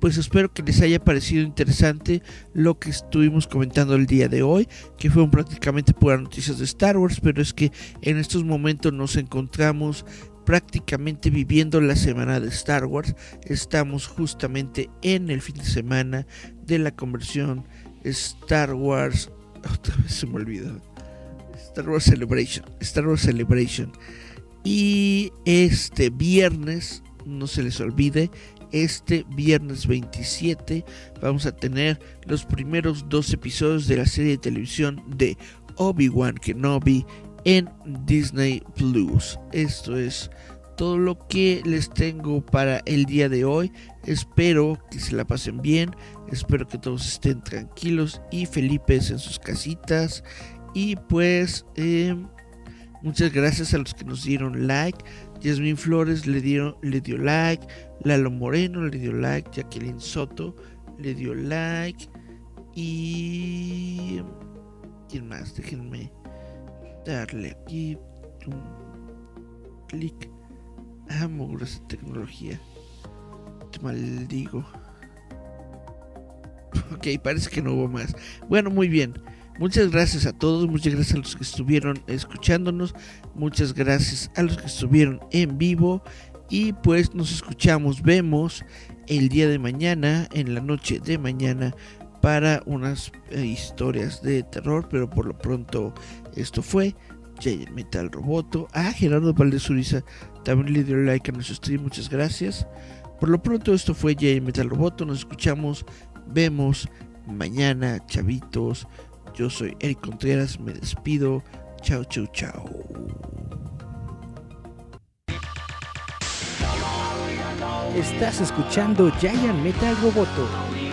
pues 0.00 0.16
espero 0.16 0.52
que 0.52 0.62
les 0.62 0.80
haya 0.80 0.98
parecido 0.98 1.42
interesante 1.42 2.22
lo 2.54 2.78
que 2.78 2.90
estuvimos 2.90 3.46
comentando 3.46 3.94
el 3.94 4.06
día 4.06 4.28
de 4.28 4.42
hoy, 4.42 4.66
que 4.98 5.10
fueron 5.10 5.30
prácticamente 5.30 5.92
puras 5.92 6.22
noticias 6.22 6.58
de 6.58 6.64
Star 6.64 6.96
Wars, 6.96 7.20
pero 7.22 7.42
es 7.42 7.52
que 7.52 7.70
en 8.00 8.16
estos 8.16 8.42
momentos 8.42 8.92
nos 8.92 9.16
encontramos 9.16 10.06
prácticamente 10.46 11.28
viviendo 11.30 11.80
la 11.80 11.96
semana 11.96 12.40
de 12.40 12.48
Star 12.48 12.86
Wars. 12.86 13.14
Estamos 13.44 14.06
justamente 14.06 14.88
en 15.02 15.30
el 15.30 15.42
fin 15.42 15.56
de 15.56 15.64
semana 15.64 16.26
de 16.66 16.78
la 16.78 16.90
conversión 16.92 17.64
Star 18.04 18.72
Wars. 18.74 19.30
Otra 19.72 19.94
vez 19.96 20.12
se 20.12 20.26
me 20.26 20.36
olvidó. 20.36 20.80
Star 21.56 21.88
Wars 21.88 22.04
Celebration. 22.04 22.64
Star 22.80 23.06
Wars 23.06 23.20
Celebration. 23.20 23.92
Y 24.64 25.32
este 25.44 26.10
viernes, 26.10 27.02
no 27.24 27.46
se 27.46 27.62
les 27.62 27.80
olvide, 27.80 28.30
este 28.72 29.26
viernes 29.30 29.86
27 29.86 30.84
vamos 31.20 31.44
a 31.46 31.56
tener 31.56 31.98
los 32.26 32.44
primeros 32.44 33.08
dos 33.08 33.32
episodios 33.32 33.88
de 33.88 33.96
la 33.96 34.06
serie 34.06 34.32
de 34.32 34.38
televisión 34.38 35.02
de 35.08 35.36
Obi-Wan 35.76 36.36
Kenobi 36.36 37.04
en 37.44 37.68
Disney 38.06 38.62
Plus. 38.76 39.38
Esto 39.52 39.96
es 39.96 40.30
todo 40.76 40.98
lo 40.98 41.18
que 41.28 41.62
les 41.64 41.90
tengo 41.90 42.44
para 42.44 42.78
el 42.86 43.04
día 43.04 43.28
de 43.28 43.44
hoy. 43.44 43.72
Espero 44.06 44.78
que 44.90 44.98
se 44.98 45.14
la 45.14 45.26
pasen 45.26 45.60
bien. 45.60 45.90
Espero 46.30 46.66
que 46.66 46.78
todos 46.78 47.06
estén 47.06 47.42
tranquilos 47.42 48.20
y 48.30 48.46
felices 48.46 49.10
en 49.10 49.18
sus 49.18 49.38
casitas. 49.38 50.24
Y 50.74 50.96
pues 50.96 51.66
em, 51.76 52.28
muchas 53.02 53.32
gracias 53.32 53.74
a 53.74 53.78
los 53.78 53.94
que 53.94 54.04
nos 54.04 54.24
dieron 54.24 54.66
like. 54.66 54.98
Jasmine 55.42 55.76
Flores 55.76 56.26
le, 56.26 56.40
dio, 56.40 56.78
le 56.82 57.00
dio 57.00 57.18
like. 57.18 57.66
Lalo 58.04 58.30
Moreno 58.30 58.86
le 58.86 58.98
dio 58.98 59.12
like. 59.12 59.50
Jacqueline 59.52 60.00
Soto 60.00 60.54
le 60.98 61.14
dio 61.14 61.34
like. 61.34 62.08
Y... 62.74 64.20
¿Quién 65.08 65.28
más? 65.28 65.56
Déjenme 65.56 66.12
darle 67.04 67.56
aquí 67.62 67.98
un 68.46 68.62
clic. 69.88 70.30
Amo 71.20 71.56
esa 71.60 71.86
tecnología. 71.88 72.60
Te 73.72 73.80
maldigo. 73.80 74.64
Ok, 76.92 77.06
parece 77.22 77.50
que 77.50 77.62
no 77.62 77.74
hubo 77.74 77.88
más. 77.88 78.14
Bueno, 78.48 78.70
muy 78.70 78.88
bien. 78.88 79.14
Muchas 79.58 79.90
gracias 79.90 80.24
a 80.24 80.32
todos, 80.32 80.68
muchas 80.68 80.94
gracias 80.94 81.14
a 81.14 81.18
los 81.18 81.36
que 81.36 81.42
estuvieron 81.42 82.02
escuchándonos, 82.06 82.94
muchas 83.34 83.74
gracias 83.74 84.30
a 84.36 84.42
los 84.42 84.56
que 84.56 84.66
estuvieron 84.66 85.20
en 85.32 85.58
vivo 85.58 86.02
y 86.48 86.72
pues 86.72 87.14
nos 87.14 87.30
escuchamos, 87.30 88.02
vemos 88.02 88.64
el 89.06 89.28
día 89.28 89.48
de 89.48 89.58
mañana, 89.58 90.28
en 90.32 90.54
la 90.54 90.60
noche 90.60 90.98
de 90.98 91.18
mañana, 91.18 91.74
para 92.20 92.62
unas 92.66 93.12
eh, 93.30 93.44
historias 93.44 94.22
de 94.22 94.42
terror, 94.42 94.88
pero 94.90 95.08
por 95.08 95.26
lo 95.26 95.36
pronto 95.36 95.94
esto 96.36 96.62
fue 96.62 96.94
Giant 97.38 97.70
Metal 97.70 98.10
Roboto. 98.10 98.68
A 98.72 98.92
Gerardo 98.92 99.32
Valdez 99.32 99.68
también 100.44 100.72
le 100.72 100.84
dio 100.84 100.96
like 100.96 101.30
a 101.30 101.34
nuestro 101.34 101.54
stream, 101.54 101.82
muchas 101.82 102.08
gracias. 102.08 102.66
Por 103.18 103.28
lo 103.28 103.42
pronto 103.42 103.74
esto 103.74 103.94
fue 103.94 104.16
Giant 104.18 104.46
Metal 104.46 104.68
Roboto, 104.68 105.04
nos 105.04 105.20
escuchamos, 105.20 105.84
vemos 106.26 106.88
mañana, 107.26 108.04
chavitos. 108.06 108.86
Yo 109.34 109.48
soy 109.48 109.76
Eric 109.80 110.00
Contreras, 110.00 110.58
me 110.58 110.72
despido. 110.72 111.42
Chao, 111.82 112.04
chao, 112.04 112.26
chao. 112.26 112.64
Estás 117.96 118.40
escuchando 118.40 119.10
Giant 119.20 119.62
Metal 119.62 119.96
Roboto. 120.00 120.89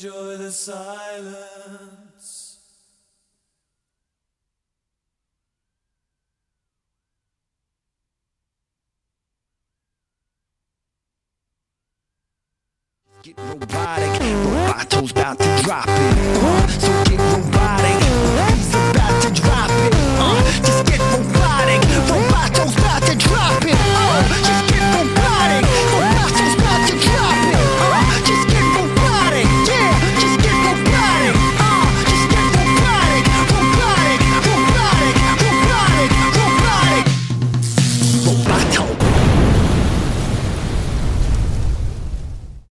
Enjoy 0.00 0.36
the 0.36 0.52
silence. 0.52 1.07